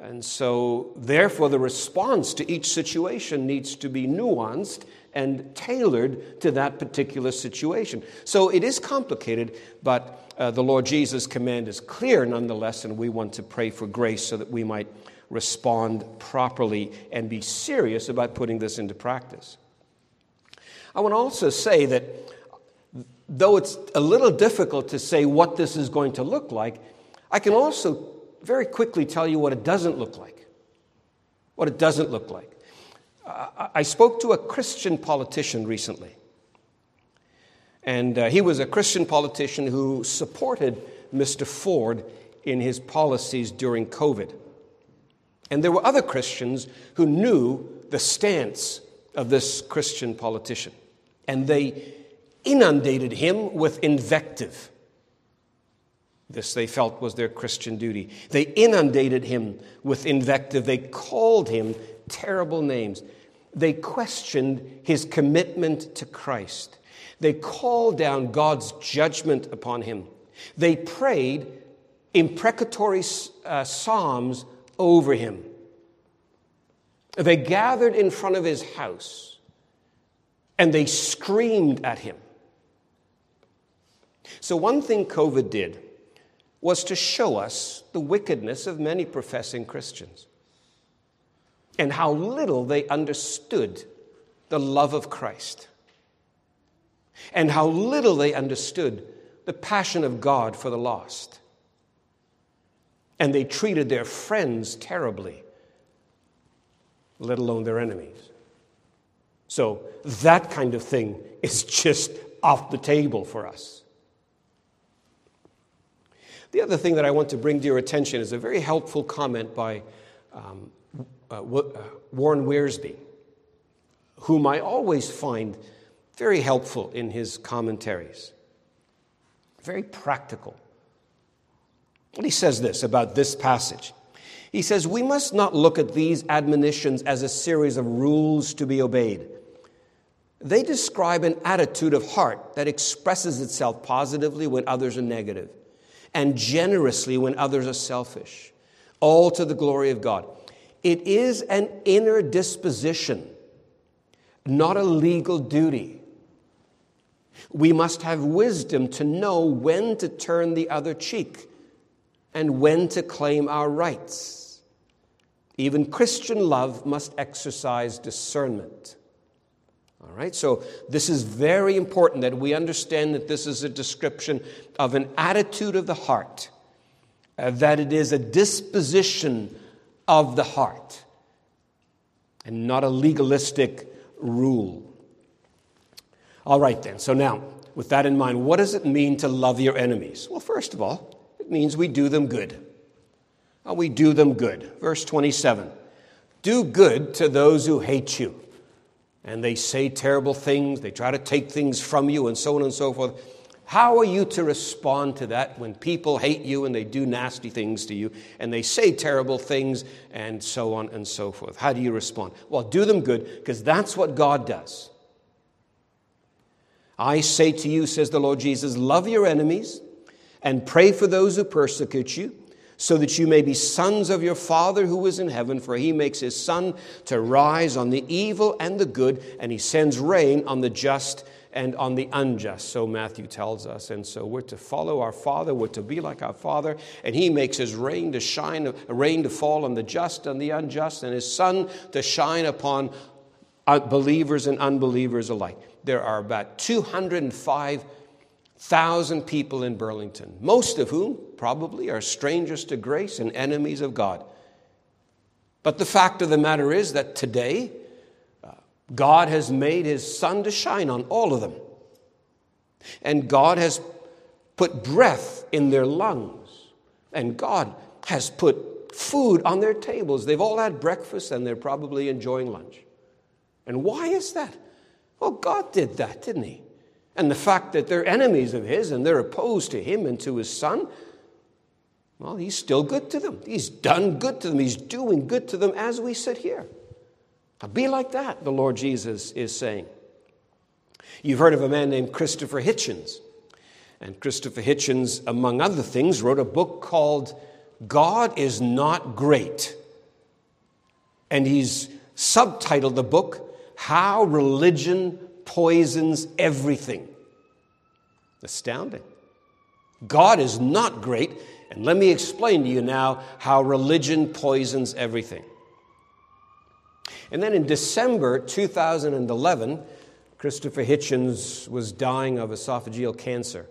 And 0.00 0.24
so, 0.24 0.92
therefore, 0.96 1.48
the 1.48 1.58
response 1.58 2.32
to 2.34 2.50
each 2.50 2.72
situation 2.72 3.46
needs 3.46 3.74
to 3.76 3.88
be 3.88 4.06
nuanced 4.06 4.84
and 5.12 5.54
tailored 5.56 6.40
to 6.40 6.52
that 6.52 6.78
particular 6.78 7.32
situation. 7.32 8.04
So, 8.24 8.48
it 8.48 8.62
is 8.62 8.78
complicated, 8.78 9.56
but 9.82 10.32
uh, 10.38 10.52
the 10.52 10.62
Lord 10.62 10.86
Jesus' 10.86 11.26
command 11.26 11.66
is 11.66 11.80
clear 11.80 12.24
nonetheless, 12.24 12.84
and 12.84 12.96
we 12.96 13.08
want 13.08 13.32
to 13.34 13.42
pray 13.42 13.70
for 13.70 13.88
grace 13.88 14.24
so 14.24 14.36
that 14.36 14.50
we 14.50 14.62
might 14.62 14.86
respond 15.30 16.04
properly 16.20 16.92
and 17.10 17.28
be 17.28 17.40
serious 17.40 18.08
about 18.08 18.34
putting 18.34 18.60
this 18.60 18.78
into 18.78 18.94
practice. 18.94 19.58
I 20.94 21.00
want 21.00 21.12
to 21.12 21.16
also 21.16 21.50
say 21.50 21.86
that 21.86 22.04
though 23.28 23.56
it's 23.56 23.76
a 23.94 24.00
little 24.00 24.30
difficult 24.30 24.88
to 24.88 24.98
say 24.98 25.24
what 25.26 25.56
this 25.56 25.76
is 25.76 25.88
going 25.88 26.12
to 26.12 26.22
look 26.22 26.50
like, 26.50 26.76
I 27.30 27.40
can 27.40 27.52
also 27.52 28.17
very 28.42 28.66
quickly 28.66 29.04
tell 29.04 29.26
you 29.26 29.38
what 29.38 29.52
it 29.52 29.64
doesn't 29.64 29.98
look 29.98 30.18
like. 30.18 30.46
What 31.54 31.68
it 31.68 31.78
doesn't 31.78 32.10
look 32.10 32.30
like. 32.30 32.50
I 33.74 33.82
spoke 33.82 34.20
to 34.22 34.32
a 34.32 34.38
Christian 34.38 34.96
politician 34.96 35.66
recently. 35.66 36.14
And 37.82 38.18
uh, 38.18 38.28
he 38.30 38.40
was 38.40 38.58
a 38.58 38.66
Christian 38.66 39.06
politician 39.06 39.66
who 39.66 40.02
supported 40.04 40.80
Mr. 41.14 41.46
Ford 41.46 42.04
in 42.44 42.60
his 42.60 42.80
policies 42.80 43.50
during 43.50 43.86
COVID. 43.86 44.34
And 45.50 45.64
there 45.64 45.72
were 45.72 45.84
other 45.84 46.02
Christians 46.02 46.66
who 46.94 47.06
knew 47.06 47.68
the 47.90 47.98
stance 47.98 48.80
of 49.14 49.30
this 49.30 49.62
Christian 49.62 50.14
politician. 50.14 50.72
And 51.26 51.46
they 51.46 51.94
inundated 52.44 53.12
him 53.12 53.54
with 53.54 53.78
invective. 53.80 54.70
This 56.30 56.52
they 56.52 56.66
felt 56.66 57.00
was 57.00 57.14
their 57.14 57.28
Christian 57.28 57.76
duty. 57.76 58.10
They 58.30 58.42
inundated 58.42 59.24
him 59.24 59.58
with 59.82 60.04
invective. 60.04 60.66
They 60.66 60.78
called 60.78 61.48
him 61.48 61.74
terrible 62.08 62.60
names. 62.60 63.02
They 63.54 63.72
questioned 63.72 64.80
his 64.82 65.06
commitment 65.06 65.94
to 65.96 66.04
Christ. 66.04 66.78
They 67.20 67.32
called 67.32 67.96
down 67.96 68.30
God's 68.30 68.72
judgment 68.72 69.48
upon 69.52 69.82
him. 69.82 70.04
They 70.56 70.76
prayed 70.76 71.46
imprecatory 72.12 73.02
uh, 73.44 73.64
psalms 73.64 74.44
over 74.78 75.14
him. 75.14 75.42
They 77.16 77.36
gathered 77.36 77.96
in 77.96 78.10
front 78.10 78.36
of 78.36 78.44
his 78.44 78.62
house 78.74 79.38
and 80.58 80.72
they 80.72 80.86
screamed 80.86 81.84
at 81.84 81.98
him. 81.98 82.16
So, 84.40 84.56
one 84.56 84.82
thing 84.82 85.06
COVID 85.06 85.50
did 85.50 85.87
was 86.60 86.84
to 86.84 86.96
show 86.96 87.36
us 87.36 87.84
the 87.92 88.00
wickedness 88.00 88.66
of 88.66 88.80
many 88.80 89.04
professing 89.04 89.64
Christians 89.64 90.26
and 91.78 91.92
how 91.92 92.12
little 92.12 92.64
they 92.64 92.86
understood 92.88 93.84
the 94.48 94.58
love 94.58 94.94
of 94.94 95.08
Christ 95.08 95.68
and 97.32 97.50
how 97.50 97.66
little 97.66 98.16
they 98.16 98.34
understood 98.34 99.06
the 99.44 99.52
passion 99.52 100.04
of 100.04 100.20
God 100.20 100.56
for 100.56 100.70
the 100.70 100.78
lost. 100.78 101.40
And 103.18 103.34
they 103.34 103.44
treated 103.44 103.88
their 103.88 104.04
friends 104.04 104.76
terribly, 104.76 105.42
let 107.18 107.38
alone 107.38 107.64
their 107.64 107.78
enemies. 107.78 108.16
So, 109.48 109.82
that 110.04 110.50
kind 110.50 110.74
of 110.74 110.82
thing 110.82 111.18
is 111.42 111.64
just 111.64 112.12
off 112.42 112.70
the 112.70 112.78
table 112.78 113.24
for 113.24 113.46
us. 113.46 113.82
The 116.50 116.62
other 116.62 116.76
thing 116.76 116.94
that 116.94 117.04
I 117.04 117.10
want 117.10 117.28
to 117.30 117.36
bring 117.36 117.60
to 117.60 117.66
your 117.66 117.78
attention 117.78 118.20
is 118.20 118.32
a 118.32 118.38
very 118.38 118.60
helpful 118.60 119.04
comment 119.04 119.54
by 119.54 119.82
um, 120.32 120.70
uh, 121.30 121.42
uh, 121.42 121.62
Warren 122.12 122.46
Wiersbe, 122.46 122.96
whom 124.20 124.46
I 124.46 124.60
always 124.60 125.10
find 125.10 125.56
very 126.16 126.40
helpful 126.40 126.90
in 126.92 127.10
his 127.10 127.36
commentaries, 127.38 128.32
very 129.62 129.82
practical. 129.82 130.56
And 132.14 132.24
he 132.24 132.30
says 132.30 132.60
this 132.62 132.82
about 132.82 133.14
this 133.14 133.36
passage. 133.36 133.92
He 134.50 134.62
says, 134.62 134.86
We 134.86 135.02
must 135.02 135.34
not 135.34 135.54
look 135.54 135.78
at 135.78 135.92
these 135.92 136.24
admonitions 136.30 137.02
as 137.02 137.22
a 137.22 137.28
series 137.28 137.76
of 137.76 137.84
rules 137.84 138.54
to 138.54 138.66
be 138.66 138.80
obeyed. 138.80 139.28
They 140.40 140.62
describe 140.62 141.24
an 141.24 141.36
attitude 141.44 141.92
of 141.92 142.10
heart 142.10 142.54
that 142.54 142.66
expresses 142.66 143.42
itself 143.42 143.82
positively 143.82 144.46
when 144.46 144.64
others 144.66 144.96
are 144.96 145.02
negative 145.02 145.50
and 146.14 146.36
generously 146.36 147.18
when 147.18 147.38
others 147.38 147.66
are 147.66 147.72
selfish, 147.72 148.52
all 149.00 149.30
to 149.30 149.44
the 149.44 149.54
glory 149.54 149.90
of 149.90 150.00
God. 150.00 150.26
It 150.82 151.02
is 151.06 151.42
an 151.42 151.68
inner 151.84 152.22
disposition, 152.22 153.28
not 154.46 154.76
a 154.76 154.82
legal 154.82 155.38
duty. 155.38 156.00
We 157.50 157.72
must 157.72 158.02
have 158.02 158.24
wisdom 158.24 158.88
to 158.88 159.04
know 159.04 159.44
when 159.44 159.96
to 159.98 160.08
turn 160.08 160.54
the 160.54 160.70
other 160.70 160.94
cheek 160.94 161.48
and 162.34 162.60
when 162.60 162.88
to 162.88 163.02
claim 163.02 163.48
our 163.48 163.68
rights. 163.68 164.60
Even 165.56 165.90
Christian 165.90 166.38
love 166.38 166.86
must 166.86 167.12
exercise 167.18 167.98
discernment. 167.98 168.96
All 170.04 170.14
right, 170.14 170.34
so 170.34 170.62
this 170.88 171.08
is 171.08 171.22
very 171.22 171.76
important 171.76 172.22
that 172.22 172.36
we 172.36 172.54
understand 172.54 173.14
that 173.14 173.26
this 173.26 173.46
is 173.46 173.64
a 173.64 173.68
description 173.68 174.40
of 174.78 174.94
an 174.94 175.08
attitude 175.18 175.74
of 175.74 175.86
the 175.86 175.94
heart, 175.94 176.50
uh, 177.36 177.50
that 177.50 177.80
it 177.80 177.92
is 177.92 178.12
a 178.12 178.18
disposition 178.18 179.54
of 180.06 180.36
the 180.36 180.44
heart, 180.44 181.04
and 182.44 182.68
not 182.68 182.84
a 182.84 182.88
legalistic 182.88 183.92
rule. 184.20 184.84
All 186.46 186.60
right, 186.60 186.80
then, 186.80 187.00
so 187.00 187.12
now, 187.12 187.42
with 187.74 187.88
that 187.88 188.06
in 188.06 188.16
mind, 188.16 188.44
what 188.44 188.58
does 188.58 188.74
it 188.74 188.86
mean 188.86 189.16
to 189.18 189.28
love 189.28 189.58
your 189.58 189.76
enemies? 189.76 190.28
Well, 190.30 190.40
first 190.40 190.74
of 190.74 190.80
all, 190.80 191.18
it 191.40 191.50
means 191.50 191.76
we 191.76 191.88
do 191.88 192.08
them 192.08 192.28
good. 192.28 192.64
we 193.64 193.88
do 193.88 194.12
them 194.12 194.34
good. 194.34 194.70
Verse 194.80 195.04
27 195.04 195.70
Do 196.42 196.62
good 196.62 197.14
to 197.14 197.28
those 197.28 197.66
who 197.66 197.80
hate 197.80 198.20
you 198.20 198.40
and 199.28 199.44
they 199.44 199.54
say 199.54 199.90
terrible 199.90 200.32
things, 200.32 200.80
they 200.80 200.90
try 200.90 201.10
to 201.10 201.18
take 201.18 201.50
things 201.50 201.80
from 201.80 202.08
you, 202.08 202.28
and 202.28 202.38
so 202.38 202.56
on 202.56 202.62
and 202.62 202.72
so 202.72 202.94
forth. 202.94 203.20
How 203.66 203.98
are 203.98 204.04
you 204.04 204.24
to 204.24 204.42
respond 204.42 205.16
to 205.16 205.26
that 205.26 205.58
when 205.58 205.74
people 205.74 206.16
hate 206.16 206.40
you 206.40 206.64
and 206.64 206.74
they 206.74 206.84
do 206.84 207.04
nasty 207.04 207.50
things 207.50 207.84
to 207.86 207.94
you 207.94 208.10
and 208.38 208.50
they 208.50 208.62
say 208.62 208.92
terrible 208.92 209.36
things 209.36 209.84
and 210.10 210.42
so 210.42 210.72
on 210.72 210.88
and 210.88 211.06
so 211.06 211.30
forth? 211.30 211.58
How 211.58 211.74
do 211.74 211.80
you 211.82 211.92
respond? 211.92 212.32
Well, 212.48 212.62
do 212.62 212.86
them 212.86 213.02
good 213.02 213.26
because 213.36 213.62
that's 213.62 213.94
what 213.94 214.14
God 214.14 214.46
does. 214.46 214.88
I 216.98 217.20
say 217.20 217.52
to 217.52 217.68
you, 217.68 217.86
says 217.86 218.08
the 218.08 218.18
Lord 218.18 218.40
Jesus, 218.40 218.78
love 218.78 219.06
your 219.06 219.26
enemies 219.26 219.82
and 220.42 220.64
pray 220.64 220.90
for 220.90 221.06
those 221.06 221.36
who 221.36 221.44
persecute 221.44 222.16
you, 222.16 222.34
so 222.78 222.96
that 222.96 223.18
you 223.18 223.26
may 223.26 223.42
be 223.42 223.52
sons 223.52 224.08
of 224.08 224.22
your 224.22 224.36
Father 224.36 224.86
who 224.86 225.04
is 225.06 225.18
in 225.18 225.28
heaven, 225.28 225.60
for 225.60 225.76
he 225.76 225.92
makes 225.92 226.20
his 226.20 226.40
sun 226.40 226.74
to 227.04 227.20
rise 227.20 227.76
on 227.76 227.90
the 227.90 228.04
evil 228.08 228.56
and 228.60 228.78
the 228.78 228.86
good, 228.86 229.22
and 229.40 229.50
he 229.50 229.58
sends 229.58 229.98
rain 229.98 230.44
on 230.46 230.60
the 230.60 230.70
just 230.70 231.28
and 231.52 231.74
on 231.74 231.96
the 231.96 232.08
unjust. 232.12 232.68
So 232.68 232.86
Matthew 232.86 233.26
tells 233.26 233.66
us. 233.66 233.90
And 233.90 234.06
so 234.06 234.24
we're 234.24 234.42
to 234.42 234.56
follow 234.56 235.00
our 235.00 235.12
Father, 235.12 235.52
we're 235.52 235.66
to 235.68 235.82
be 235.82 236.00
like 236.00 236.22
our 236.22 236.32
Father, 236.32 236.76
and 237.02 237.16
he 237.16 237.28
makes 237.28 237.56
his 237.56 237.74
rain 237.74 238.12
to 238.12 238.20
shine, 238.20 238.72
rain 238.86 239.24
to 239.24 239.28
fall 239.28 239.64
on 239.64 239.74
the 239.74 239.82
just 239.82 240.28
and 240.28 240.40
the 240.40 240.50
unjust, 240.50 241.02
and 241.02 241.12
his 241.12 241.30
sun 241.30 241.68
to 241.90 242.00
shine 242.00 242.46
upon 242.46 242.90
uh, 243.66 243.80
believers 243.80 244.46
and 244.46 244.56
unbelievers 244.60 245.30
alike. 245.30 245.58
There 245.82 246.02
are 246.02 246.18
about 246.18 246.58
205 246.58 247.84
thousand 248.60 249.22
people 249.22 249.64
in 249.64 249.76
Burlington, 249.76 250.36
most 250.40 250.78
of 250.78 250.90
whom 250.90 251.18
probably 251.38 251.88
are 251.88 252.00
strangers 252.00 252.64
to 252.66 252.76
grace 252.76 253.18
and 253.18 253.32
enemies 253.32 253.80
of 253.80 253.94
God. 253.94 254.24
But 255.62 255.78
the 255.78 255.86
fact 255.86 256.20
of 256.20 256.28
the 256.28 256.38
matter 256.38 256.72
is 256.72 256.92
that 256.92 257.14
today, 257.14 257.70
uh, 258.44 258.52
God 258.94 259.28
has 259.28 259.50
made 259.50 259.86
his 259.86 260.18
sun 260.18 260.44
to 260.44 260.50
shine 260.50 260.90
on 260.90 261.02
all 261.04 261.32
of 261.32 261.40
them. 261.40 261.54
And 263.02 263.28
God 263.28 263.58
has 263.58 263.80
put 264.56 264.84
breath 264.84 265.44
in 265.52 265.70
their 265.70 265.86
lungs. 265.86 266.48
And 267.12 267.36
God 267.36 267.74
has 268.06 268.30
put 268.30 268.94
food 268.94 269.42
on 269.44 269.60
their 269.60 269.74
tables. 269.74 270.26
They've 270.26 270.40
all 270.40 270.58
had 270.58 270.80
breakfast 270.80 271.30
and 271.30 271.46
they're 271.46 271.56
probably 271.56 272.08
enjoying 272.08 272.52
lunch. 272.52 272.80
And 273.66 273.82
why 273.84 274.08
is 274.08 274.32
that? 274.32 274.56
Well, 275.20 275.32
God 275.32 275.72
did 275.72 275.96
that, 275.96 276.22
didn't 276.22 276.44
He? 276.44 276.62
And 277.18 277.28
the 277.28 277.34
fact 277.34 277.72
that 277.72 277.88
they're 277.88 278.06
enemies 278.06 278.54
of 278.54 278.64
his 278.64 278.92
and 278.92 279.04
they're 279.04 279.18
opposed 279.18 279.72
to 279.72 279.82
him 279.82 280.06
and 280.06 280.20
to 280.20 280.36
his 280.36 280.48
son, 280.48 280.86
well, 282.18 282.36
he's 282.36 282.56
still 282.56 282.82
good 282.82 283.10
to 283.10 283.20
them. 283.20 283.40
He's 283.46 283.68
done 283.68 284.18
good 284.18 284.40
to 284.40 284.50
them. 284.50 284.58
He's 284.58 284.76
doing 284.76 285.28
good 285.28 285.48
to 285.48 285.56
them 285.56 285.72
as 285.76 286.00
we 286.00 286.14
sit 286.14 286.38
here. 286.38 286.66
Now, 287.62 287.68
be 287.68 287.88
like 287.88 288.12
that, 288.12 288.44
the 288.44 288.52
Lord 288.52 288.76
Jesus 288.76 289.32
is 289.32 289.56
saying. 289.56 289.86
You've 291.22 291.38
heard 291.38 291.54
of 291.54 291.62
a 291.62 291.68
man 291.68 291.90
named 291.90 292.12
Christopher 292.12 292.60
Hitchens. 292.60 293.18
And 294.00 294.18
Christopher 294.20 294.62
Hitchens, 294.62 295.22
among 295.26 295.60
other 295.60 295.82
things, 295.82 296.22
wrote 296.22 296.38
a 296.38 296.44
book 296.44 296.80
called 296.82 297.40
God 297.86 298.38
is 298.38 298.60
Not 298.60 299.16
Great. 299.16 299.74
And 301.30 301.46
he's 301.46 301.88
subtitled 302.16 302.94
the 302.94 303.02
book, 303.02 303.56
How 303.76 304.24
Religion 304.24 305.18
poisons 305.44 306.26
everything. 306.38 307.08
Astounding. 308.42 309.02
God 310.06 310.38
is 310.38 310.60
not 310.60 311.00
great, 311.00 311.32
and 311.70 311.84
let 311.84 311.96
me 311.96 312.10
explain 312.10 312.62
to 312.64 312.68
you 312.68 312.80
now 312.80 313.22
how 313.38 313.62
religion 313.62 314.28
poisons 314.28 314.94
everything. 314.94 315.44
And 317.30 317.42
then 317.42 317.52
in 317.52 317.66
December 317.66 318.38
2011, 318.38 319.82
Christopher 320.38 320.84
Hitchens 320.84 321.68
was 321.68 321.92
dying 321.92 322.38
of 322.38 322.50
esophageal 322.50 323.16
cancer. 323.16 323.66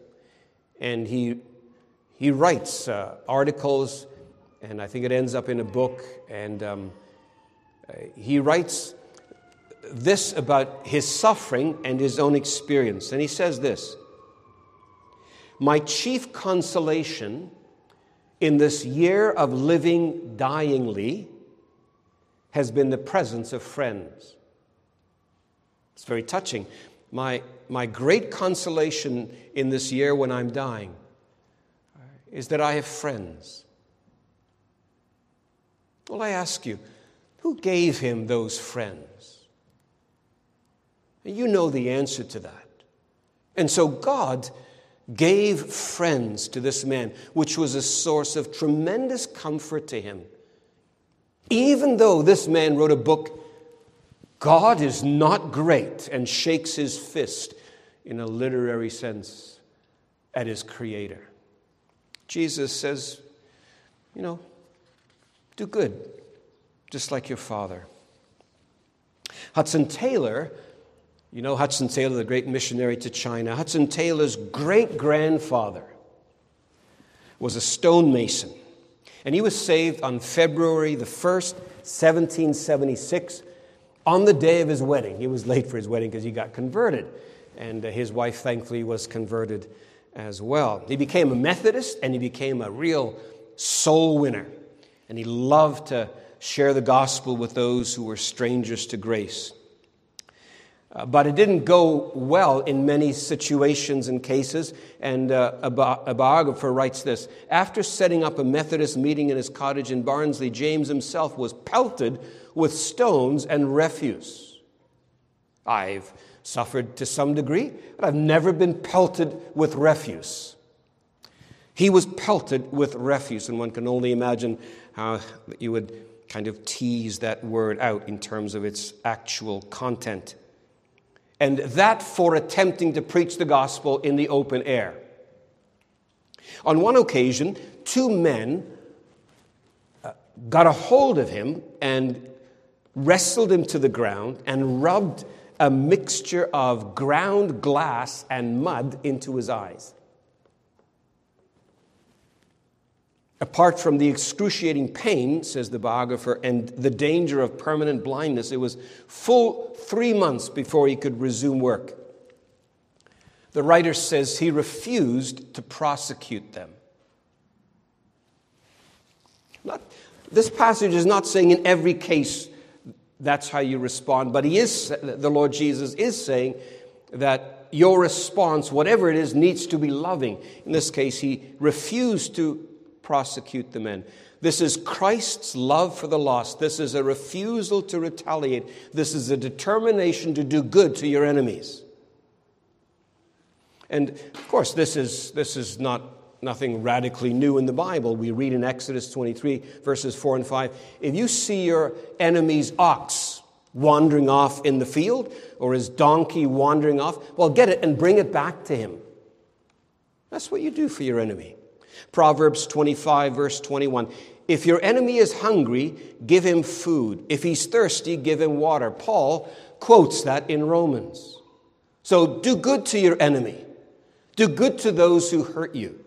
And 0.79 1.07
he, 1.07 1.39
he 2.17 2.29
writes 2.29 2.87
uh, 2.87 3.15
articles, 3.27 4.05
and 4.61 4.81
I 4.81 4.87
think 4.87 5.05
it 5.05 5.11
ends 5.11 5.33
up 5.33 5.49
in 5.49 5.59
a 5.59 5.63
book. 5.63 6.03
And 6.29 6.61
um, 6.61 6.91
uh, 7.89 7.93
he 8.15 8.39
writes 8.39 8.93
this 9.91 10.33
about 10.33 10.85
his 10.85 11.07
suffering 11.07 11.77
and 11.83 11.99
his 11.99 12.19
own 12.19 12.35
experience. 12.35 13.11
And 13.11 13.21
he 13.21 13.27
says 13.27 13.59
this 13.59 13.95
My 15.59 15.79
chief 15.79 16.31
consolation 16.31 17.49
in 18.39 18.57
this 18.57 18.85
year 18.85 19.31
of 19.31 19.53
living 19.53 20.35
dyingly 20.37 21.27
has 22.51 22.71
been 22.71 22.89
the 22.89 22.97
presence 22.97 23.53
of 23.53 23.61
friends. 23.61 24.35
It's 25.95 26.05
very 26.05 26.23
touching. 26.23 26.67
My, 27.11 27.41
my 27.69 27.85
great 27.85 28.29
consolation 28.31 29.35
in 29.55 29.69
this 29.69 29.91
year 29.91 30.13
when 30.13 30.31
I'm 30.31 30.51
dying 30.51 30.93
is 32.31 32.49
that 32.49 32.61
I 32.61 32.73
have 32.73 32.85
friends. 32.85 33.63
Well, 36.09 36.21
I 36.21 36.29
ask 36.29 36.65
you, 36.65 36.79
who 37.39 37.55
gave 37.55 37.99
him 37.99 38.27
those 38.27 38.59
friends? 38.59 39.47
You 41.23 41.47
know 41.47 41.69
the 41.69 41.89
answer 41.89 42.23
to 42.23 42.39
that. 42.39 42.67
And 43.55 43.69
so 43.69 43.87
God 43.87 44.49
gave 45.15 45.65
friends 45.65 46.47
to 46.49 46.59
this 46.59 46.83
man, 46.83 47.13
which 47.33 47.57
was 47.57 47.75
a 47.75 47.81
source 47.81 48.35
of 48.35 48.51
tremendous 48.51 49.25
comfort 49.25 49.87
to 49.87 50.01
him. 50.01 50.23
Even 51.49 51.97
though 51.97 52.21
this 52.21 52.47
man 52.47 52.75
wrote 52.75 52.91
a 52.91 52.97
book, 52.97 53.39
God 54.39 54.81
is 54.81 55.03
not 55.03 55.51
great, 55.51 56.09
and 56.11 56.27
shakes 56.27 56.75
his 56.75 56.99
fist 56.99 57.53
in 58.05 58.19
a 58.19 58.25
literary 58.25 58.89
sense 58.89 59.59
at 60.33 60.45
his 60.45 60.61
creator. 60.61 61.29
Jesus 62.27 62.73
says, 62.73 63.21
you 64.13 64.21
know, 64.21 64.39
do 65.55 65.65
good, 65.65 66.11
just 66.91 67.11
like 67.11 67.29
your 67.29 67.37
father. 67.37 67.85
Hudson 69.53 69.87
Taylor 69.87 70.51
you 71.31 71.41
know 71.41 71.55
Hudson 71.55 71.87
Taylor, 71.87 72.15
the 72.15 72.23
great 72.23 72.47
missionary 72.47 72.97
to 72.97 73.09
China. 73.09 73.55
Hudson 73.55 73.87
Taylor's 73.87 74.35
great 74.35 74.97
grandfather 74.97 75.83
was 77.39 77.55
a 77.55 77.61
stonemason, 77.61 78.51
and 79.25 79.35
he 79.35 79.41
was 79.41 79.59
saved 79.59 80.01
on 80.01 80.19
February 80.19 80.95
the 80.95 81.05
1st, 81.05 81.53
1776, 81.53 83.43
on 84.05 84.25
the 84.25 84.33
day 84.33 84.61
of 84.61 84.69
his 84.69 84.81
wedding. 84.81 85.17
He 85.17 85.27
was 85.27 85.45
late 85.45 85.67
for 85.67 85.77
his 85.77 85.87
wedding 85.87 86.09
because 86.09 86.23
he 86.23 86.31
got 86.31 86.53
converted, 86.53 87.05
and 87.57 87.85
uh, 87.85 87.89
his 87.89 88.11
wife, 88.11 88.37
thankfully, 88.37 88.83
was 88.83 89.05
converted 89.05 89.69
as 90.15 90.41
well. 90.41 90.83
He 90.87 90.95
became 90.95 91.31
a 91.31 91.35
Methodist 91.35 91.99
and 92.01 92.11
he 92.11 92.19
became 92.19 92.61
a 92.61 92.71
real 92.71 93.17
soul 93.55 94.17
winner, 94.17 94.47
and 95.09 95.17
he 95.17 95.23
loved 95.23 95.87
to 95.87 96.09
share 96.39 96.73
the 96.73 96.81
gospel 96.81 97.37
with 97.37 97.53
those 97.53 97.93
who 97.93 98.03
were 98.03 98.17
strangers 98.17 98.87
to 98.87 98.97
grace. 98.97 99.53
Uh, 100.93 101.05
but 101.05 101.27
it 101.27 101.35
didn't 101.35 101.65
go 101.65 102.11
well 102.15 102.61
in 102.61 102.85
many 102.85 103.11
situations 103.11 104.07
and 104.07 104.23
cases. 104.23 104.73
And 105.01 105.31
uh, 105.31 105.53
a, 105.61 105.69
bi- 105.69 105.99
a, 106.05 106.13
biographer 106.13 106.71
writes 106.71 107.03
this 107.03 107.27
After 107.49 107.83
setting 107.83 108.23
up 108.23 108.39
a 108.39 108.43
Methodist 108.43 108.95
meeting 108.95 109.29
in 109.29 109.37
his 109.37 109.49
cottage 109.49 109.91
in 109.91 110.03
Barnsley, 110.03 110.49
James 110.49 110.87
himself 110.87 111.37
was 111.37 111.53
pelted 111.53 112.19
with 112.55 112.73
stones 112.73 113.45
and 113.45 113.75
refuse. 113.75 114.59
I've 115.65 116.13
suffered 116.41 116.95
to 116.95 117.05
some 117.05 117.33
degree, 117.33 117.73
but 117.97 118.05
I've 118.05 118.15
never 118.15 118.53
been 118.53 118.73
pelted 118.73 119.37
with 119.53 119.75
refuse. 119.75 120.55
He 121.73 121.89
was 121.89 122.05
pelted 122.05 122.71
with 122.71 122.95
refuse, 122.95 123.49
and 123.49 123.59
one 123.59 123.71
can 123.71 123.87
only 123.87 124.13
imagine 124.13 124.57
how 124.93 125.19
you 125.59 125.73
would 125.73 125.91
kind 126.29 126.47
of 126.47 126.63
tease 126.63 127.19
that 127.19 127.43
word 127.43 127.79
out 127.79 128.07
in 128.07 128.17
terms 128.17 128.55
of 128.55 128.63
its 128.63 128.93
actual 129.03 129.61
content 129.63 130.35
and 131.39 131.59
that 131.59 132.01
for 132.01 132.35
attempting 132.35 132.93
to 132.93 133.01
preach 133.01 133.37
the 133.37 133.45
gospel 133.45 133.99
in 133.99 134.15
the 134.15 134.29
open 134.29 134.63
air. 134.63 134.95
On 136.65 136.81
one 136.81 136.95
occasion, 136.95 137.57
two 137.83 138.09
men 138.09 138.65
uh, 140.03 140.13
got 140.49 140.65
a 140.65 140.71
hold 140.71 141.17
of 141.17 141.29
him 141.29 141.61
and 141.81 142.27
wrestled 142.95 143.51
him 143.51 143.63
to 143.65 143.79
the 143.79 143.89
ground 143.89 144.41
and 144.45 144.81
rubbed 144.81 145.25
a 145.59 145.69
mixture 145.69 146.49
of 146.53 146.95
ground 146.95 147.61
glass 147.61 148.25
and 148.29 148.61
mud 148.61 148.99
into 149.03 149.35
his 149.35 149.49
eyes. 149.49 149.93
Apart 153.39 153.79
from 153.79 153.99
the 153.99 154.07
excruciating 154.07 154.93
pain, 154.93 155.43
says 155.43 155.69
the 155.69 155.77
biographer, 155.77 156.39
and 156.43 156.69
the 156.69 156.89
danger 156.89 157.39
of 157.39 157.57
permanent 157.57 158.03
blindness, 158.03 158.51
it 158.51 158.57
was 158.57 158.77
full 159.07 159.75
three 159.75 160.13
months 160.13 160.49
before 160.49 160.87
he 160.87 160.95
could 160.95 161.21
resume 161.21 161.59
work. 161.59 161.93
The 163.51 163.61
writer 163.61 163.93
says 163.93 164.39
he 164.39 164.49
refused 164.49 165.53
to 165.53 165.61
prosecute 165.61 166.53
them. 166.53 166.71
Not, 169.63 169.81
this 170.31 170.49
passage 170.49 170.93
is 170.93 171.05
not 171.05 171.27
saying 171.27 171.51
in 171.51 171.67
every 171.67 171.93
case 171.93 172.47
that's 173.19 173.49
how 173.49 173.59
you 173.59 173.77
respond, 173.77 174.33
but 174.33 174.45
he 174.45 174.57
is, 174.57 174.93
the 175.01 175.29
Lord 175.29 175.53
Jesus 175.53 175.93
is 175.93 176.23
saying 176.23 176.55
that 177.13 177.67
your 177.71 177.99
response, 177.99 178.71
whatever 178.71 179.09
it 179.09 179.17
is, 179.17 179.35
needs 179.35 179.67
to 179.67 179.77
be 179.77 179.89
loving. 179.89 180.39
In 180.65 180.71
this 180.71 180.89
case, 180.89 181.19
he 181.19 181.43
refused 181.59 182.35
to 182.35 182.67
prosecute 183.07 183.71
the 183.71 183.79
men. 183.79 184.03
This 184.41 184.59
is 184.59 184.75
Christ's 184.75 185.55
love 185.55 185.97
for 185.97 186.07
the 186.07 186.19
lost. 186.19 186.59
This 186.59 186.77
is 186.77 186.93
a 186.93 187.01
refusal 187.01 187.81
to 187.83 188.01
retaliate. 188.01 188.65
This 188.93 189.13
is 189.13 189.29
a 189.29 189.37
determination 189.37 190.33
to 190.33 190.43
do 190.43 190.61
good 190.61 190.93
to 190.97 191.07
your 191.07 191.23
enemies. 191.23 191.83
And 193.89 194.09
of 194.09 194.47
course, 194.49 194.73
this 194.73 194.97
is, 194.97 195.31
this 195.31 195.55
is 195.55 195.79
not 195.79 196.01
nothing 196.41 196.83
radically 196.83 197.31
new 197.31 197.57
in 197.57 197.65
the 197.65 197.71
Bible. 197.71 198.17
We 198.17 198.31
read 198.31 198.51
in 198.51 198.65
Exodus 198.65 199.09
23, 199.09 199.63
verses 199.85 200.13
4 200.13 200.35
and 200.35 200.45
5 200.45 200.75
if 200.99 201.15
you 201.15 201.29
see 201.29 201.63
your 201.63 201.93
enemy's 202.19 202.73
ox 202.77 203.41
wandering 203.73 204.29
off 204.29 204.65
in 204.65 204.79
the 204.79 204.85
field 204.85 205.33
or 205.59 205.73
his 205.73 205.87
donkey 205.87 206.45
wandering 206.45 206.99
off, 206.99 207.37
well, 207.37 207.49
get 207.49 207.69
it 207.69 207.81
and 207.85 207.97
bring 207.97 208.17
it 208.17 208.33
back 208.33 208.65
to 208.65 208.75
him. 208.75 208.97
That's 210.29 210.51
what 210.51 210.59
you 210.59 210.71
do 210.71 210.89
for 210.89 211.03
your 211.03 211.21
enemy. 211.21 211.56
Proverbs 212.11 212.67
25, 212.67 213.35
verse 213.35 213.59
21. 213.59 214.11
If 214.47 214.65
your 214.65 214.81
enemy 214.81 215.17
is 215.17 215.33
hungry, 215.41 215.95
give 216.25 216.43
him 216.43 216.63
food. 216.63 217.25
If 217.29 217.43
he's 217.43 217.65
thirsty, 217.65 218.15
give 218.15 218.41
him 218.41 218.57
water. 218.57 218.91
Paul 218.91 219.51
quotes 219.79 220.23
that 220.23 220.49
in 220.49 220.65
Romans. 220.65 221.41
So 222.03 222.39
do 222.39 222.55
good 222.55 222.85
to 222.87 222.99
your 222.99 223.21
enemy, 223.21 223.65
do 224.35 224.47
good 224.47 224.79
to 224.79 224.91
those 224.91 225.29
who 225.29 225.43
hurt 225.43 225.75
you. 225.75 226.03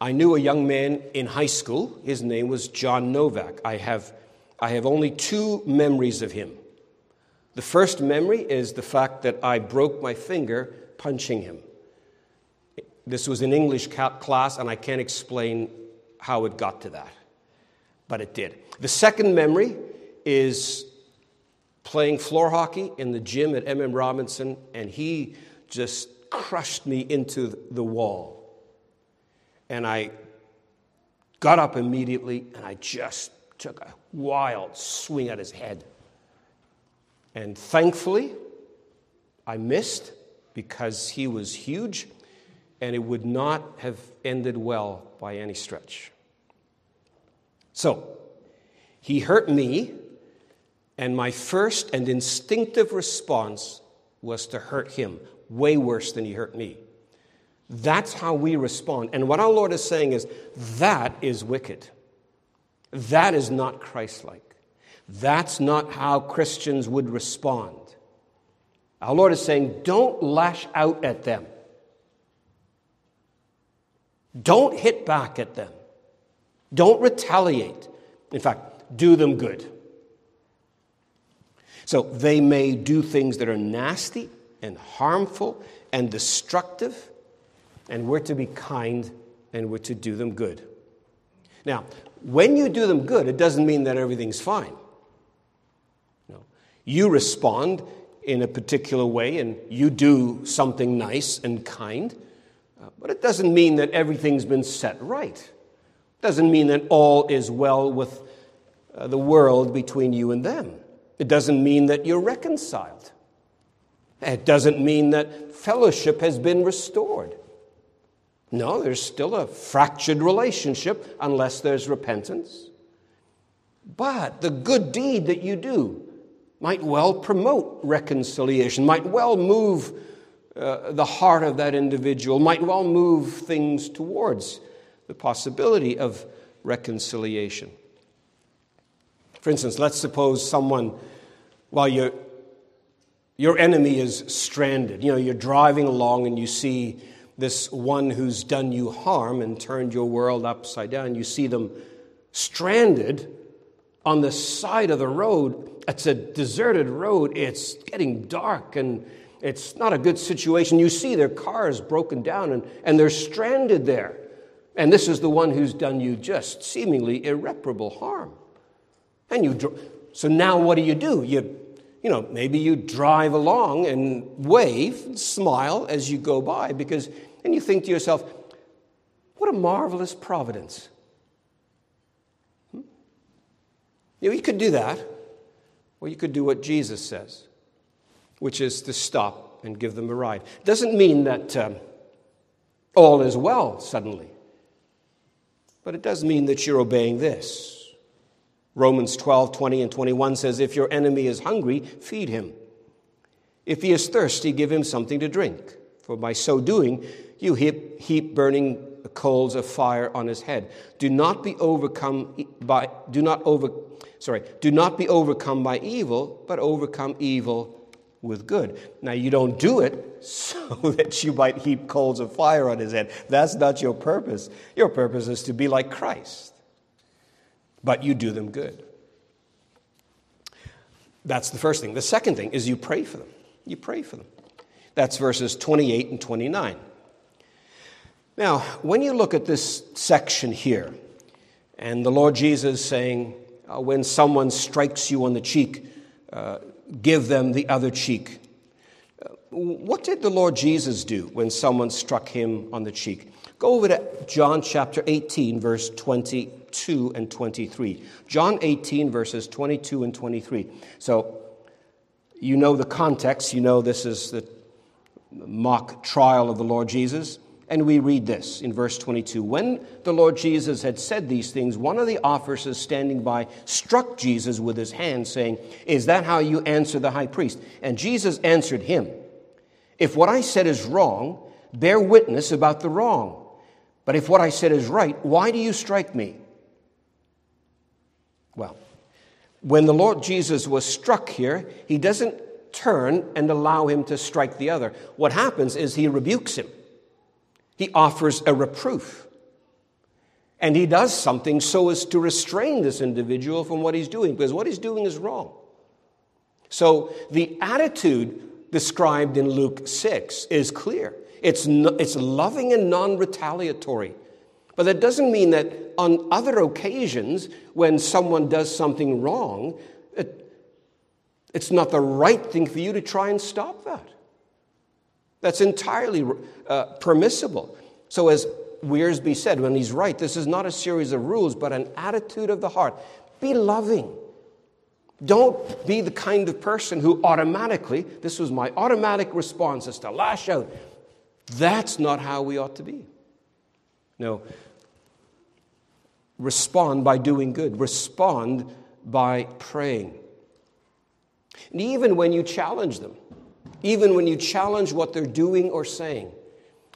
I 0.00 0.12
knew 0.12 0.34
a 0.34 0.40
young 0.40 0.66
man 0.66 1.02
in 1.14 1.26
high 1.26 1.46
school. 1.46 1.98
His 2.04 2.22
name 2.22 2.48
was 2.48 2.68
John 2.68 3.12
Novak. 3.12 3.60
I 3.64 3.76
have, 3.76 4.12
I 4.58 4.70
have 4.70 4.86
only 4.86 5.10
two 5.10 5.62
memories 5.66 6.20
of 6.20 6.32
him. 6.32 6.52
The 7.54 7.62
first 7.62 8.00
memory 8.00 8.40
is 8.40 8.72
the 8.72 8.82
fact 8.82 9.22
that 9.22 9.38
I 9.42 9.60
broke 9.60 10.02
my 10.02 10.14
finger 10.14 10.74
punching 10.98 11.42
him. 11.42 11.58
This 13.06 13.28
was 13.28 13.42
an 13.42 13.52
English 13.52 13.88
class, 13.88 14.58
and 14.58 14.68
I 14.70 14.76
can't 14.76 15.00
explain 15.00 15.70
how 16.18 16.46
it 16.46 16.56
got 16.56 16.80
to 16.82 16.90
that, 16.90 17.12
but 18.08 18.20
it 18.20 18.32
did. 18.32 18.58
The 18.80 18.88
second 18.88 19.34
memory 19.34 19.76
is 20.24 20.86
playing 21.82 22.18
floor 22.18 22.48
hockey 22.50 22.90
in 22.96 23.12
the 23.12 23.20
gym 23.20 23.54
at 23.54 23.66
MM 23.66 23.94
Robinson, 23.94 24.56
and 24.72 24.88
he 24.88 25.34
just 25.68 26.08
crushed 26.30 26.86
me 26.86 27.00
into 27.00 27.58
the 27.70 27.84
wall. 27.84 28.40
And 29.68 29.86
I 29.86 30.10
got 31.40 31.58
up 31.58 31.76
immediately 31.76 32.46
and 32.54 32.64
I 32.64 32.74
just 32.74 33.30
took 33.58 33.80
a 33.80 33.94
wild 34.12 34.76
swing 34.76 35.28
at 35.28 35.38
his 35.38 35.50
head. 35.50 35.84
And 37.34 37.56
thankfully, 37.56 38.32
I 39.46 39.58
missed 39.58 40.12
because 40.54 41.10
he 41.10 41.26
was 41.26 41.54
huge 41.54 42.08
and 42.80 42.94
it 42.94 43.00
would 43.00 43.24
not 43.24 43.62
have 43.78 43.98
ended 44.24 44.56
well 44.56 45.06
by 45.20 45.36
any 45.36 45.54
stretch. 45.54 46.12
So, 47.72 48.06
he 49.00 49.20
hurt 49.20 49.48
me, 49.48 49.92
and 50.96 51.16
my 51.16 51.30
first 51.30 51.90
and 51.92 52.08
instinctive 52.08 52.92
response 52.92 53.80
was 54.22 54.46
to 54.48 54.58
hurt 54.58 54.92
him, 54.92 55.20
way 55.50 55.76
worse 55.76 56.12
than 56.12 56.24
he 56.24 56.32
hurt 56.32 56.54
me. 56.54 56.78
That's 57.68 58.12
how 58.12 58.34
we 58.34 58.56
respond. 58.56 59.10
And 59.12 59.28
what 59.28 59.40
our 59.40 59.50
Lord 59.50 59.72
is 59.72 59.82
saying 59.82 60.12
is 60.12 60.26
that 60.78 61.14
is 61.20 61.42
wicked. 61.42 61.88
That 62.90 63.34
is 63.34 63.50
not 63.50 63.80
Christ 63.80 64.24
like. 64.24 64.54
That's 65.08 65.60
not 65.60 65.92
how 65.92 66.20
Christians 66.20 66.88
would 66.88 67.10
respond. 67.10 67.76
Our 69.02 69.14
Lord 69.14 69.32
is 69.32 69.44
saying, 69.44 69.82
don't 69.82 70.22
lash 70.22 70.66
out 70.74 71.04
at 71.04 71.24
them. 71.24 71.46
Don't 74.40 74.78
hit 74.78 75.06
back 75.06 75.38
at 75.38 75.54
them. 75.54 75.70
Don't 76.72 77.00
retaliate. 77.00 77.88
In 78.32 78.40
fact, 78.40 78.96
do 78.96 79.16
them 79.16 79.36
good. 79.36 79.70
So 81.84 82.02
they 82.02 82.40
may 82.40 82.74
do 82.74 83.02
things 83.02 83.38
that 83.38 83.48
are 83.48 83.56
nasty 83.56 84.30
and 84.62 84.78
harmful 84.78 85.62
and 85.92 86.10
destructive, 86.10 87.10
and 87.88 88.08
we're 88.08 88.20
to 88.20 88.34
be 88.34 88.46
kind 88.46 89.10
and 89.52 89.70
we're 89.70 89.78
to 89.78 89.94
do 89.94 90.16
them 90.16 90.34
good. 90.34 90.66
Now, 91.64 91.84
when 92.22 92.56
you 92.56 92.68
do 92.68 92.86
them 92.86 93.06
good, 93.06 93.28
it 93.28 93.36
doesn't 93.36 93.64
mean 93.64 93.84
that 93.84 93.96
everything's 93.96 94.40
fine. 94.40 94.72
No. 96.28 96.44
You 96.84 97.10
respond 97.10 97.82
in 98.22 98.42
a 98.42 98.48
particular 98.48 99.04
way 99.04 99.38
and 99.38 99.56
you 99.68 99.90
do 99.90 100.44
something 100.46 100.96
nice 100.96 101.38
and 101.38 101.64
kind, 101.64 102.14
but 102.98 103.10
it 103.10 103.22
doesn't 103.22 103.52
mean 103.52 103.76
that 103.76 103.90
everything's 103.90 104.44
been 104.44 104.64
set 104.64 105.00
right. 105.00 105.36
It 105.38 106.22
doesn't 106.22 106.50
mean 106.50 106.68
that 106.68 106.84
all 106.90 107.26
is 107.28 107.50
well 107.50 107.92
with 107.92 108.20
uh, 108.94 109.06
the 109.06 109.18
world 109.18 109.74
between 109.74 110.12
you 110.12 110.30
and 110.30 110.44
them. 110.44 110.72
It 111.18 111.28
doesn't 111.28 111.62
mean 111.62 111.86
that 111.86 112.06
you're 112.06 112.20
reconciled. 112.20 113.12
It 114.20 114.44
doesn't 114.44 114.80
mean 114.80 115.10
that 115.10 115.54
fellowship 115.54 116.20
has 116.20 116.38
been 116.38 116.64
restored. 116.64 117.36
No, 118.50 118.82
there's 118.82 119.02
still 119.02 119.34
a 119.34 119.46
fractured 119.46 120.22
relationship 120.22 121.16
unless 121.20 121.60
there's 121.60 121.88
repentance. 121.88 122.70
But 123.96 124.40
the 124.40 124.50
good 124.50 124.92
deed 124.92 125.26
that 125.26 125.42
you 125.42 125.56
do 125.56 126.02
might 126.60 126.82
well 126.82 127.14
promote 127.14 127.80
reconciliation, 127.82 128.86
might 128.86 129.04
well 129.04 129.36
move 129.36 129.92
uh, 130.56 130.92
the 130.92 131.04
heart 131.04 131.42
of 131.42 131.56
that 131.56 131.74
individual, 131.74 132.38
might 132.38 132.62
well 132.62 132.84
move 132.84 133.32
things 133.32 133.88
towards 133.88 134.60
the 135.06 135.14
possibility 135.14 135.98
of 135.98 136.24
reconciliation. 136.62 137.70
For 139.40 139.50
instance, 139.50 139.78
let's 139.78 139.98
suppose 139.98 140.48
someone, 140.48 140.94
while 141.70 141.88
your, 141.88 142.12
your 143.36 143.58
enemy 143.58 144.00
is 144.00 144.24
stranded, 144.28 145.04
you 145.04 145.12
know, 145.12 145.18
you're 145.18 145.34
driving 145.34 145.86
along 145.86 146.26
and 146.26 146.38
you 146.38 146.46
see 146.46 147.00
this 147.36 147.70
one 147.70 148.10
who's 148.10 148.44
done 148.44 148.72
you 148.72 148.90
harm 148.90 149.42
and 149.42 149.60
turned 149.60 149.92
your 149.92 150.06
world 150.06 150.46
upside 150.46 150.90
down, 150.90 151.14
you 151.14 151.24
see 151.24 151.46
them 151.46 151.70
stranded 152.32 153.28
on 154.06 154.20
the 154.20 154.32
side 154.32 154.90
of 154.90 154.98
the 154.98 155.08
road. 155.08 155.84
It's 155.88 156.06
a 156.06 156.14
deserted 156.14 156.88
road, 156.88 157.36
it's 157.36 157.74
getting 157.74 158.22
dark 158.22 158.76
and 158.76 159.04
it's 159.44 159.76
not 159.76 159.92
a 159.92 159.98
good 159.98 160.18
situation. 160.18 160.78
You 160.78 160.88
see 160.88 161.16
their 161.16 161.28
car 161.28 161.68
is 161.68 161.78
broken 161.78 162.22
down 162.22 162.50
and, 162.50 162.66
and 162.82 162.98
they're 162.98 163.10
stranded 163.10 163.84
there. 163.84 164.16
And 164.74 164.90
this 164.90 165.06
is 165.06 165.20
the 165.20 165.28
one 165.28 165.50
who's 165.50 165.74
done 165.74 166.00
you 166.00 166.16
just 166.16 166.64
seemingly 166.64 167.26
irreparable 167.26 167.90
harm. 167.90 168.32
And 169.28 169.44
you, 169.44 169.78
so 170.14 170.28
now 170.28 170.58
what 170.58 170.76
do 170.76 170.80
you 170.80 170.94
do? 170.94 171.22
You, 171.22 171.60
you 172.02 172.08
know, 172.08 172.26
maybe 172.30 172.58
you 172.58 172.74
drive 172.74 173.34
along 173.34 173.84
and 173.84 174.46
wave, 174.46 175.18
smile 175.18 175.84
as 175.90 176.10
you 176.10 176.16
go 176.16 176.40
by 176.40 176.72
because, 176.72 177.10
and 177.44 177.54
you 177.54 177.60
think 177.60 177.84
to 177.84 177.90
yourself, 177.90 178.24
what 179.36 179.50
a 179.50 179.56
marvelous 179.56 180.14
providence. 180.14 180.88
Hmm? 182.72 182.80
You, 184.20 184.30
know, 184.30 184.36
you 184.36 184.42
could 184.42 184.56
do 184.56 184.70
that, 184.70 185.06
or 186.00 186.08
you 186.08 186.16
could 186.16 186.32
do 186.32 186.44
what 186.44 186.62
Jesus 186.62 187.04
says 187.06 187.46
which 188.38 188.60
is 188.60 188.82
to 188.82 188.92
stop 188.92 189.64
and 189.64 189.78
give 189.78 189.94
them 189.94 190.10
a 190.10 190.14
ride. 190.14 190.42
Doesn't 190.64 190.96
mean 190.96 191.24
that 191.24 191.56
um, 191.56 191.76
all 192.94 193.22
is 193.22 193.36
well 193.36 193.80
suddenly, 193.80 194.28
but 195.82 195.94
it 195.94 196.02
does 196.02 196.24
mean 196.24 196.46
that 196.46 196.66
you're 196.66 196.80
obeying 196.80 197.18
this. 197.18 197.90
Romans 198.74 199.16
12, 199.16 199.52
20, 199.52 199.82
and 199.82 199.92
21 199.92 200.36
says, 200.36 200.58
If 200.58 200.74
your 200.74 200.88
enemy 200.92 201.26
is 201.26 201.40
hungry, 201.40 201.80
feed 201.80 202.28
him. 202.28 202.52
If 203.66 203.82
he 203.82 203.92
is 203.92 204.08
thirsty, 204.08 204.52
give 204.52 204.70
him 204.70 204.84
something 204.84 205.20
to 205.20 205.28
drink. 205.28 205.76
For 206.02 206.16
by 206.16 206.32
so 206.32 206.60
doing, 206.60 207.04
you 207.38 207.54
heap, 207.54 208.00
heap 208.00 208.34
burning 208.34 208.94
coals 209.14 209.54
of 209.54 209.64
fire 209.64 210.14
on 210.14 210.26
his 210.26 210.42
head. 210.42 210.70
Do 210.98 211.08
not 211.08 211.42
be 211.42 211.54
overcome 211.56 212.46
by 212.60 212.90
do 213.10 213.22
not 213.22 213.42
over 213.44 213.70
sorry, 214.18 214.42
do 214.60 214.70
not 214.70 214.98
be 214.98 215.08
overcome 215.08 215.62
by 215.62 215.78
evil, 215.78 216.42
but 216.46 216.58
overcome 216.58 217.16
evil 217.18 217.83
with 218.24 218.46
good. 218.46 218.80
Now, 219.02 219.12
you 219.12 219.30
don't 219.30 219.58
do 219.58 219.80
it 219.80 220.18
so 220.24 220.76
that 220.96 221.22
you 221.22 221.32
might 221.32 221.58
heap 221.58 221.86
coals 221.86 222.18
of 222.18 222.34
fire 222.34 222.68
on 222.68 222.78
his 222.78 222.92
head. 222.92 223.12
That's 223.28 223.54
not 223.54 223.80
your 223.80 223.94
purpose. 223.94 224.50
Your 224.74 224.88
purpose 224.88 225.28
is 225.28 225.44
to 225.44 225.52
be 225.52 225.68
like 225.68 225.90
Christ. 225.90 226.52
But 227.84 228.02
you 228.02 228.14
do 228.14 228.30
them 228.30 228.50
good. 228.50 228.82
That's 231.26 231.50
the 231.50 231.58
first 231.58 231.80
thing. 231.80 231.94
The 231.94 232.02
second 232.02 232.36
thing 232.36 232.52
is 232.52 232.68
you 232.68 232.76
pray 232.76 233.04
for 233.04 233.18
them. 233.18 233.28
You 233.66 233.76
pray 233.76 234.02
for 234.02 234.16
them. 234.16 234.26
That's 234.94 235.18
verses 235.18 235.56
28 235.56 236.10
and 236.10 236.20
29. 236.20 236.76
Now, 238.36 238.58
when 238.82 239.02
you 239.02 239.12
look 239.12 239.34
at 239.34 239.44
this 239.44 239.84
section 239.94 240.50
here, 240.50 240.92
and 241.78 242.04
the 242.04 242.10
Lord 242.10 242.34
Jesus 242.34 242.84
saying, 242.84 243.34
uh, 243.68 243.80
when 243.80 244.04
someone 244.04 244.50
strikes 244.50 245.10
you 245.10 245.24
on 245.24 245.34
the 245.34 245.40
cheek, 245.40 245.86
uh, 246.32 246.58
give 247.00 247.28
them 247.28 247.52
the 247.52 247.68
other 247.68 247.90
cheek. 247.90 248.40
What 249.50 250.02
did 250.02 250.20
the 250.20 250.30
Lord 250.30 250.56
Jesus 250.56 251.04
do 251.04 251.30
when 251.32 251.50
someone 251.50 251.90
struck 251.90 252.28
him 252.28 252.68
on 252.72 252.82
the 252.82 252.90
cheek? 252.90 253.32
Go 253.58 253.74
over 253.74 253.88
to 253.88 254.02
John 254.26 254.62
chapter 254.62 255.04
18, 255.06 255.60
verse 255.60 255.90
22 255.90 257.12
and 257.14 257.30
23. 257.30 258.02
John 258.26 258.58
18, 258.60 259.10
verses 259.10 259.46
22 259.46 260.04
and 260.04 260.14
23. 260.14 260.66
So 260.98 261.40
you 262.40 262.56
know 262.56 262.74
the 262.74 262.84
context. 262.84 263.54
You 263.54 263.60
know 263.60 263.80
this 263.80 264.04
is 264.04 264.32
the 264.32 264.46
mock 265.30 266.02
trial 266.02 266.50
of 266.50 266.58
the 266.58 266.64
Lord 266.64 266.88
Jesus. 266.88 267.38
And 267.68 267.86
we 267.86 267.98
read 267.98 268.26
this 268.26 268.60
in 268.60 268.72
verse 268.72 268.98
22 268.98 269.42
When 269.42 269.84
the 270.04 270.12
Lord 270.12 270.36
Jesus 270.36 270.82
had 270.82 270.98
said 270.98 271.28
these 271.28 271.50
things, 271.50 271.78
one 271.78 271.98
of 271.98 272.06
the 272.06 272.18
officers 272.22 272.78
standing 272.78 273.22
by 273.22 273.48
struck 273.64 274.16
Jesus 274.16 274.60
with 274.60 274.76
his 274.76 274.92
hand, 274.92 275.26
saying, 275.26 275.58
Is 275.86 276.06
that 276.06 276.24
how 276.24 276.38
you 276.38 276.60
answer 276.60 276.98
the 276.98 277.10
high 277.10 277.26
priest? 277.26 277.60
And 277.82 277.96
Jesus 277.96 278.38
answered 278.38 278.82
him, 278.82 279.08
If 279.98 280.16
what 280.16 280.28
I 280.28 280.42
said 280.42 280.66
is 280.66 280.84
wrong, 280.84 281.38
bear 281.72 281.98
witness 281.98 282.52
about 282.52 282.80
the 282.80 282.88
wrong. 282.88 283.46
But 284.04 284.16
if 284.16 284.28
what 284.28 284.40
I 284.40 284.50
said 284.50 284.72
is 284.72 284.86
right, 284.86 285.16
why 285.24 285.50
do 285.50 285.58
you 285.58 285.72
strike 285.72 286.14
me? 286.14 286.36
Well, 288.54 288.76
when 289.62 289.86
the 289.86 289.94
Lord 289.94 290.22
Jesus 290.22 290.68
was 290.68 290.84
struck 290.84 291.30
here, 291.30 291.68
he 291.86 291.96
doesn't 291.96 292.34
turn 292.72 293.24
and 293.34 293.50
allow 293.50 293.86
him 293.86 294.04
to 294.04 294.18
strike 294.18 294.58
the 294.58 294.70
other. 294.70 294.92
What 295.16 295.32
happens 295.32 295.76
is 295.76 295.94
he 295.94 296.08
rebukes 296.08 296.56
him, 296.56 296.66
he 297.76 297.90
offers 297.92 298.42
a 298.46 298.54
reproof. 298.54 299.26
And 300.60 300.76
he 300.76 300.86
does 300.86 301.16
something 301.16 301.60
so 301.60 301.90
as 301.90 302.04
to 302.06 302.18
restrain 302.18 302.82
this 302.82 303.00
individual 303.00 303.64
from 303.64 303.82
what 303.82 303.94
he's 303.94 304.08
doing, 304.08 304.34
because 304.34 304.52
what 304.52 304.66
he's 304.66 304.78
doing 304.78 305.04
is 305.04 305.18
wrong. 305.18 305.52
So 306.68 307.14
the 307.30 307.58
attitude 307.60 308.70
described 308.70 309.36
in 309.36 309.48
Luke 309.48 309.86
6 309.86 310.46
is 310.46 310.70
clear. 310.70 311.14
It's, 311.42 311.66
no, 311.66 311.90
it's 311.90 312.16
loving 312.16 312.72
and 312.72 312.88
non 312.88 313.18
retaliatory. 313.18 314.14
But 314.76 314.84
that 314.84 315.00
doesn't 315.00 315.30
mean 315.30 315.50
that 315.50 315.70
on 315.98 316.26
other 316.32 316.58
occasions, 316.60 317.48
when 317.74 317.98
someone 317.98 318.48
does 318.48 318.74
something 318.74 319.20
wrong, 319.20 319.78
it, 320.16 320.50
it's 321.52 321.70
not 321.70 321.90
the 321.90 322.00
right 322.00 322.44
thing 322.44 322.66
for 322.66 322.78
you 322.78 322.92
to 322.92 323.00
try 323.00 323.28
and 323.28 323.40
stop 323.40 323.84
that. 323.84 324.08
That's 325.44 325.60
entirely 325.60 326.24
uh, 326.66 326.84
permissible. 327.00 327.76
So, 328.08 328.28
as 328.28 328.46
Wiersbe 328.82 329.36
said 329.36 329.60
when 329.60 329.74
he's 329.74 329.92
right, 329.92 330.16
this 330.16 330.38
is 330.38 330.46
not 330.46 330.64
a 330.64 330.72
series 330.72 331.12
of 331.12 331.22
rules, 331.26 331.54
but 331.54 331.70
an 331.70 331.86
attitude 331.98 332.48
of 332.48 332.62
the 332.62 332.70
heart. 332.70 332.94
Be 333.42 333.52
loving. 333.52 334.10
Don't 335.22 335.86
be 335.86 336.00
the 336.00 336.10
kind 336.10 336.48
of 336.48 336.62
person 336.62 336.98
who 336.98 337.22
automatically, 337.22 338.06
this 338.22 338.38
was 338.38 338.50
my 338.50 338.72
automatic 338.74 339.34
response, 339.34 339.86
is 339.86 339.98
to 339.98 340.10
lash 340.10 340.48
out. 340.48 340.74
That's 341.58 341.98
not 341.98 342.20
how 342.20 342.40
we 342.40 342.56
ought 342.56 342.76
to 342.76 342.82
be. 342.82 343.04
No, 344.18 344.40
respond 346.38 347.04
by 347.04 347.18
doing 347.18 347.52
good, 347.52 347.78
respond 347.78 348.74
by 349.04 349.44
praying. 349.58 350.18
And 351.70 351.82
even 351.82 352.16
when 352.16 352.32
you 352.32 352.42
challenge 352.42 353.00
them, 353.00 353.14
even 353.84 354.14
when 354.14 354.26
you 354.26 354.34
challenge 354.34 354.94
what 354.94 355.12
they're 355.12 355.26
doing 355.26 355.70
or 355.70 355.84
saying, 355.84 356.32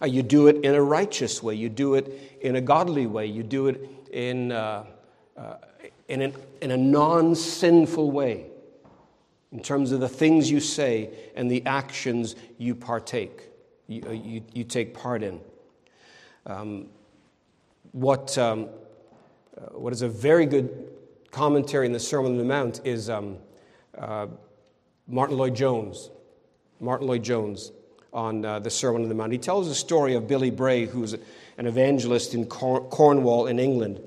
uh, 0.00 0.06
you 0.06 0.22
do 0.22 0.46
it 0.46 0.56
in 0.64 0.74
a 0.74 0.82
righteous 0.82 1.42
way, 1.42 1.54
you 1.54 1.68
do 1.68 1.94
it 1.94 2.38
in 2.40 2.56
a 2.56 2.60
godly 2.62 3.06
way, 3.06 3.26
you 3.26 3.42
do 3.42 3.68
it 3.68 3.88
in, 4.10 4.50
uh, 4.50 4.86
uh, 5.36 5.56
in, 6.08 6.22
an, 6.22 6.34
in 6.62 6.70
a 6.70 6.76
non 6.76 7.34
sinful 7.34 8.10
way 8.10 8.46
in 9.52 9.60
terms 9.60 9.92
of 9.92 10.00
the 10.00 10.08
things 10.08 10.50
you 10.50 10.60
say 10.60 11.10
and 11.36 11.50
the 11.50 11.64
actions 11.66 12.36
you 12.56 12.74
partake, 12.74 13.50
you, 13.86 14.02
uh, 14.06 14.10
you, 14.10 14.42
you 14.54 14.64
take 14.64 14.94
part 14.94 15.22
in. 15.22 15.40
Um, 16.46 16.86
what 17.92 18.38
um, 18.38 18.68
uh, 19.58 19.78
what 19.78 19.92
is 19.92 20.00
a 20.00 20.08
very 20.08 20.46
good 20.46 20.90
commentary 21.30 21.84
in 21.84 21.92
the 21.92 22.00
Sermon 22.00 22.32
on 22.32 22.38
the 22.38 22.44
Mount 22.44 22.80
is 22.84 23.10
um, 23.10 23.36
uh, 23.98 24.26
Martyn 25.06 25.36
Lloyd-Jones. 26.80 27.02
Lloyd-Jones 27.02 27.72
on 28.12 28.44
uh, 28.44 28.58
the 28.58 28.70
Sermon 28.70 29.02
on 29.02 29.08
the 29.08 29.14
Mount. 29.14 29.32
He 29.32 29.38
tells 29.38 29.68
the 29.68 29.74
story 29.74 30.14
of 30.14 30.26
Billy 30.26 30.50
Bray, 30.50 30.86
who's 30.86 31.12
an 31.12 31.66
evangelist 31.66 32.34
in 32.34 32.46
Cornwall 32.46 33.46
in 33.46 33.58
England. 33.58 34.00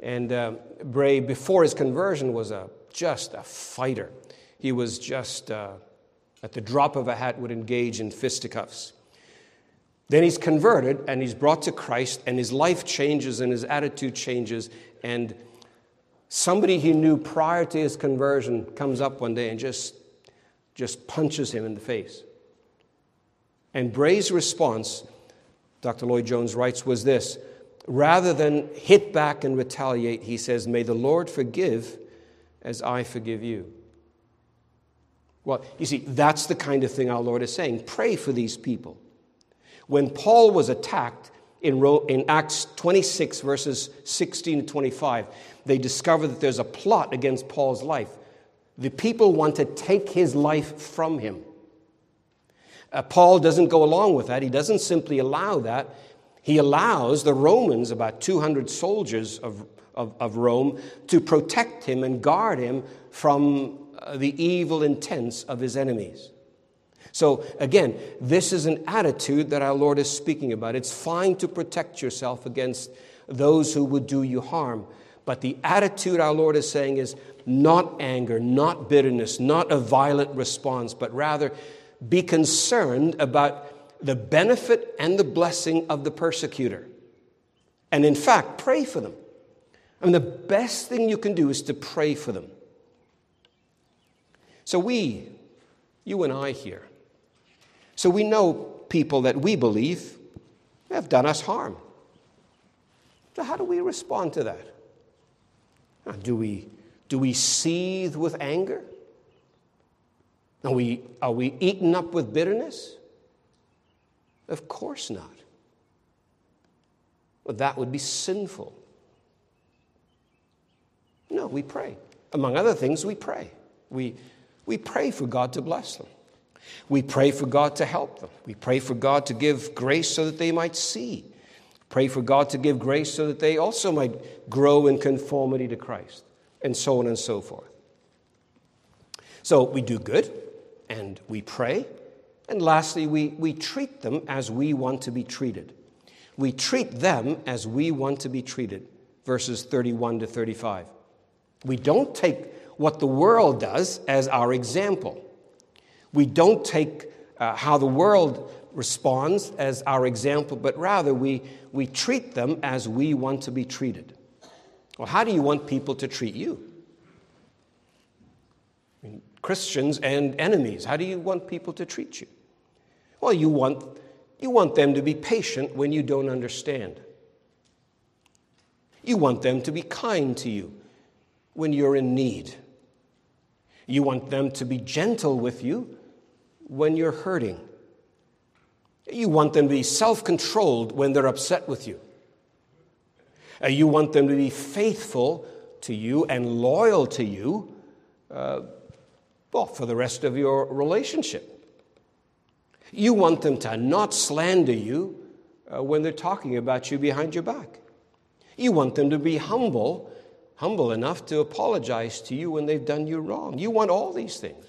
And 0.00 0.32
uh, 0.32 0.52
Bray, 0.84 1.20
before 1.20 1.62
his 1.62 1.74
conversion, 1.74 2.32
was 2.32 2.50
a, 2.50 2.68
just 2.92 3.34
a 3.34 3.42
fighter. 3.42 4.10
He 4.58 4.72
was 4.72 4.98
just, 4.98 5.50
uh, 5.50 5.74
at 6.42 6.52
the 6.52 6.60
drop 6.60 6.96
of 6.96 7.08
a 7.08 7.14
hat, 7.14 7.38
would 7.38 7.52
engage 7.52 8.00
in 8.00 8.10
fisticuffs. 8.10 8.92
Then 10.08 10.22
he's 10.22 10.38
converted 10.38 11.04
and 11.08 11.22
he's 11.22 11.34
brought 11.34 11.62
to 11.62 11.72
Christ, 11.72 12.22
and 12.26 12.38
his 12.38 12.52
life 12.52 12.84
changes 12.84 13.40
and 13.40 13.52
his 13.52 13.64
attitude 13.64 14.14
changes. 14.14 14.70
And 15.02 15.34
somebody 16.28 16.78
he 16.78 16.92
knew 16.92 17.16
prior 17.16 17.64
to 17.64 17.78
his 17.78 17.96
conversion 17.96 18.64
comes 18.76 19.00
up 19.00 19.20
one 19.20 19.34
day 19.34 19.50
and 19.50 19.58
just, 19.58 19.94
just 20.76 21.08
punches 21.08 21.50
him 21.50 21.64
in 21.64 21.74
the 21.74 21.80
face. 21.80 22.22
And 23.74 23.92
Bray's 23.92 24.30
response, 24.30 25.02
Dr. 25.80 26.06
Lloyd-Jones 26.06 26.54
writes, 26.54 26.86
was 26.86 27.02
this 27.02 27.38
rather 27.86 28.32
than 28.32 28.68
hit 28.74 29.12
back 29.12 29.44
and 29.44 29.56
retaliate, 29.56 30.22
he 30.22 30.36
says, 30.36 30.66
May 30.66 30.82
the 30.82 30.94
Lord 30.94 31.30
forgive 31.30 31.98
as 32.62 32.82
I 32.82 33.02
forgive 33.04 33.42
you. 33.42 33.72
Well, 35.44 35.64
you 35.78 35.86
see, 35.86 35.98
that's 35.98 36.46
the 36.46 36.56
kind 36.56 36.82
of 36.84 36.90
thing 36.90 37.10
our 37.10 37.20
Lord 37.20 37.42
is 37.42 37.54
saying. 37.54 37.84
Pray 37.84 38.16
for 38.16 38.32
these 38.32 38.56
people. 38.56 38.98
When 39.86 40.10
Paul 40.10 40.50
was 40.50 40.68
attacked 40.68 41.30
in, 41.62 41.84
in 42.08 42.24
Acts 42.28 42.66
26, 42.76 43.40
verses 43.40 43.90
16 44.04 44.60
to 44.60 44.66
25, 44.66 45.26
they 45.64 45.78
discover 45.78 46.26
that 46.26 46.40
there's 46.40 46.58
a 46.58 46.64
plot 46.64 47.14
against 47.14 47.48
Paul's 47.48 47.84
life. 47.84 48.10
The 48.78 48.90
people 48.90 49.32
want 49.32 49.56
to 49.56 49.64
take 49.64 50.10
his 50.10 50.34
life 50.34 50.80
from 50.80 51.18
him. 51.18 51.42
Uh, 52.92 53.02
Paul 53.02 53.38
doesn't 53.38 53.68
go 53.68 53.82
along 53.82 54.14
with 54.14 54.28
that. 54.28 54.42
He 54.42 54.48
doesn't 54.48 54.80
simply 54.80 55.18
allow 55.18 55.60
that. 55.60 55.94
He 56.42 56.58
allows 56.58 57.24
the 57.24 57.34
Romans, 57.34 57.90
about 57.90 58.20
200 58.20 58.70
soldiers 58.70 59.38
of, 59.38 59.66
of, 59.94 60.14
of 60.20 60.36
Rome, 60.36 60.80
to 61.08 61.20
protect 61.20 61.84
him 61.84 62.04
and 62.04 62.22
guard 62.22 62.58
him 62.58 62.84
from 63.10 63.78
uh, 63.98 64.16
the 64.16 64.40
evil 64.42 64.82
intents 64.82 65.42
of 65.44 65.58
his 65.58 65.76
enemies. 65.76 66.30
So, 67.12 67.44
again, 67.58 67.98
this 68.20 68.52
is 68.52 68.66
an 68.66 68.84
attitude 68.86 69.50
that 69.50 69.62
our 69.62 69.74
Lord 69.74 69.98
is 69.98 70.10
speaking 70.10 70.52
about. 70.52 70.74
It's 70.76 70.92
fine 70.92 71.36
to 71.36 71.48
protect 71.48 72.02
yourself 72.02 72.46
against 72.46 72.90
those 73.26 73.72
who 73.72 73.84
would 73.84 74.06
do 74.06 74.22
you 74.22 74.40
harm. 74.40 74.86
But 75.26 75.42
the 75.42 75.58
attitude 75.62 76.20
our 76.20 76.32
Lord 76.32 76.56
is 76.56 76.70
saying 76.70 76.96
is 76.96 77.16
not 77.44 78.00
anger, 78.00 78.40
not 78.40 78.88
bitterness, 78.88 79.38
not 79.38 79.70
a 79.70 79.78
violent 79.78 80.30
response, 80.34 80.94
but 80.94 81.12
rather 81.12 81.52
be 82.08 82.22
concerned 82.22 83.16
about 83.18 84.04
the 84.04 84.14
benefit 84.14 84.94
and 84.98 85.18
the 85.18 85.24
blessing 85.24 85.84
of 85.90 86.04
the 86.04 86.10
persecutor. 86.10 86.86
And 87.90 88.04
in 88.04 88.14
fact, 88.14 88.58
pray 88.58 88.84
for 88.84 89.00
them. 89.00 89.14
I 90.00 90.04
mean, 90.04 90.12
the 90.12 90.20
best 90.20 90.88
thing 90.88 91.08
you 91.08 91.18
can 91.18 91.34
do 91.34 91.50
is 91.50 91.62
to 91.62 91.74
pray 91.74 92.14
for 92.14 92.30
them. 92.30 92.48
So, 94.64 94.78
we, 94.78 95.28
you 96.04 96.22
and 96.24 96.32
I 96.32 96.52
here, 96.52 96.82
so 97.94 98.10
we 98.10 98.24
know 98.24 98.52
people 98.88 99.22
that 99.22 99.36
we 99.36 99.56
believe 99.56 100.18
have 100.90 101.08
done 101.08 101.24
us 101.24 101.40
harm. 101.40 101.76
So, 103.34 103.42
how 103.42 103.56
do 103.56 103.64
we 103.64 103.80
respond 103.80 104.32
to 104.34 104.44
that? 104.44 104.75
Do 106.22 106.36
we, 106.36 106.68
do 107.08 107.18
we 107.18 107.32
seethe 107.32 108.16
with 108.16 108.36
anger? 108.40 108.82
Are 110.64 110.72
we, 110.72 111.02
are 111.20 111.32
we 111.32 111.54
eaten 111.60 111.94
up 111.94 112.12
with 112.12 112.32
bitterness? 112.32 112.96
Of 114.48 114.68
course 114.68 115.10
not. 115.10 115.30
That 117.48 117.76
would 117.76 117.92
be 117.92 117.98
sinful. 117.98 118.72
No, 121.30 121.46
we 121.46 121.62
pray. 121.62 121.96
Among 122.32 122.56
other 122.56 122.74
things, 122.74 123.04
we 123.04 123.14
pray. 123.14 123.50
We, 123.90 124.14
we 124.64 124.78
pray 124.78 125.10
for 125.10 125.26
God 125.26 125.52
to 125.54 125.62
bless 125.62 125.96
them. 125.96 126.06
We 126.88 127.02
pray 127.02 127.30
for 127.30 127.46
God 127.46 127.76
to 127.76 127.84
help 127.84 128.18
them. 128.20 128.30
We 128.44 128.54
pray 128.54 128.80
for 128.80 128.94
God 128.94 129.26
to 129.26 129.34
give 129.34 129.74
grace 129.74 130.10
so 130.10 130.24
that 130.24 130.38
they 130.38 130.50
might 130.50 130.74
see. 130.74 131.24
Pray 131.88 132.08
for 132.08 132.22
God 132.22 132.50
to 132.50 132.58
give 132.58 132.78
grace 132.78 133.12
so 133.12 133.26
that 133.28 133.38
they 133.38 133.58
also 133.58 133.92
might 133.92 134.50
grow 134.50 134.86
in 134.86 134.98
conformity 134.98 135.68
to 135.68 135.76
Christ, 135.76 136.24
and 136.62 136.76
so 136.76 136.98
on 136.98 137.06
and 137.06 137.18
so 137.18 137.40
forth. 137.40 137.70
So 139.42 139.62
we 139.62 139.82
do 139.82 139.98
good, 139.98 140.30
and 140.88 141.20
we 141.28 141.42
pray, 141.42 141.86
and 142.48 142.62
lastly, 142.62 143.06
we, 143.06 143.28
we 143.28 143.52
treat 143.52 144.02
them 144.02 144.22
as 144.28 144.50
we 144.50 144.72
want 144.72 145.02
to 145.02 145.10
be 145.10 145.24
treated. 145.24 145.72
We 146.36 146.52
treat 146.52 146.90
them 146.92 147.40
as 147.46 147.66
we 147.66 147.90
want 147.90 148.20
to 148.20 148.28
be 148.28 148.42
treated, 148.42 148.86
verses 149.24 149.64
31 149.64 150.20
to 150.20 150.26
35. 150.26 150.86
We 151.64 151.76
don't 151.76 152.14
take 152.14 152.52
what 152.76 153.00
the 153.00 153.06
world 153.06 153.60
does 153.60 154.00
as 154.06 154.28
our 154.28 154.52
example. 154.52 155.24
We 156.12 156.26
don't 156.26 156.64
take 156.64 157.10
uh, 157.38 157.56
how 157.56 157.78
the 157.78 157.86
world 157.86 158.52
responds 158.76 159.50
as 159.58 159.82
our 159.82 160.06
example, 160.06 160.56
but 160.56 160.78
rather 160.78 161.12
we, 161.12 161.42
we 161.72 161.88
treat 161.88 162.34
them 162.34 162.60
as 162.62 162.88
we 162.88 163.14
want 163.14 163.42
to 163.42 163.50
be 163.50 163.64
treated. 163.64 164.16
Well, 164.98 165.08
how 165.08 165.24
do 165.24 165.32
you 165.32 165.42
want 165.42 165.66
people 165.66 165.96
to 165.96 166.06
treat 166.06 166.34
you? 166.34 166.62
I 169.02 169.08
mean, 169.08 169.22
Christians 169.42 169.98
and 169.98 170.40
enemies, 170.40 170.84
how 170.84 170.96
do 170.96 171.04
you 171.04 171.18
want 171.18 171.48
people 171.48 171.72
to 171.72 171.84
treat 171.84 172.20
you? 172.20 172.28
Well, 173.20 173.32
you 173.32 173.48
want 173.48 173.82
You 174.38 174.50
want 174.50 174.74
them 174.74 174.92
to 174.94 175.02
be 175.02 175.14
patient 175.14 175.74
when 175.74 175.92
you 175.92 176.02
don't 176.02 176.28
understand. 176.28 177.00
You 179.02 179.16
want 179.16 179.40
them 179.40 179.62
to 179.62 179.72
be 179.72 179.82
kind 179.82 180.36
to 180.36 180.50
you 180.50 180.70
when 181.54 181.72
you're 181.72 181.96
in 181.96 182.14
need. 182.14 182.54
You 183.86 184.02
want 184.02 184.28
them 184.28 184.50
to 184.50 184.64
be 184.66 184.76
gentle 184.76 185.40
with 185.40 185.64
you 185.64 185.96
when 186.68 186.98
you're 186.98 187.16
hurting. 187.24 187.58
You 189.10 189.28
want 189.28 189.52
them 189.52 189.68
to 189.68 189.74
be 189.74 189.82
self 189.82 190.24
controlled 190.24 190.92
when 190.92 191.12
they're 191.12 191.26
upset 191.26 191.68
with 191.68 191.86
you. 191.86 192.00
Uh, 193.62 193.68
you 193.68 193.86
want 193.86 194.12
them 194.12 194.28
to 194.28 194.36
be 194.36 194.50
faithful 194.50 195.46
to 195.82 195.94
you 195.94 196.24
and 196.26 196.46
loyal 196.46 197.06
to 197.06 197.24
you, 197.24 197.74
uh, 198.30 198.62
well, 199.52 199.66
for 199.66 199.86
the 199.86 199.96
rest 199.96 200.24
of 200.24 200.36
your 200.36 200.66
relationship. 200.66 201.52
You 202.92 203.14
want 203.14 203.42
them 203.42 203.58
to 203.58 203.76
not 203.76 204.12
slander 204.12 204.72
you 204.72 205.22
uh, 205.72 205.82
when 205.82 206.02
they're 206.02 206.12
talking 206.12 206.56
about 206.56 206.90
you 206.90 206.98
behind 206.98 207.34
your 207.34 207.42
back. 207.42 207.80
You 208.56 208.72
want 208.72 208.94
them 208.94 209.10
to 209.10 209.18
be 209.18 209.36
humble, 209.36 210.10
humble 210.56 210.92
enough 210.92 211.26
to 211.26 211.40
apologize 211.40 212.20
to 212.22 212.34
you 212.34 212.50
when 212.50 212.66
they've 212.66 212.84
done 212.84 213.06
you 213.06 213.20
wrong. 213.20 213.58
You 213.58 213.70
want 213.70 213.90
all 213.90 214.12
these 214.12 214.38
things. 214.38 214.64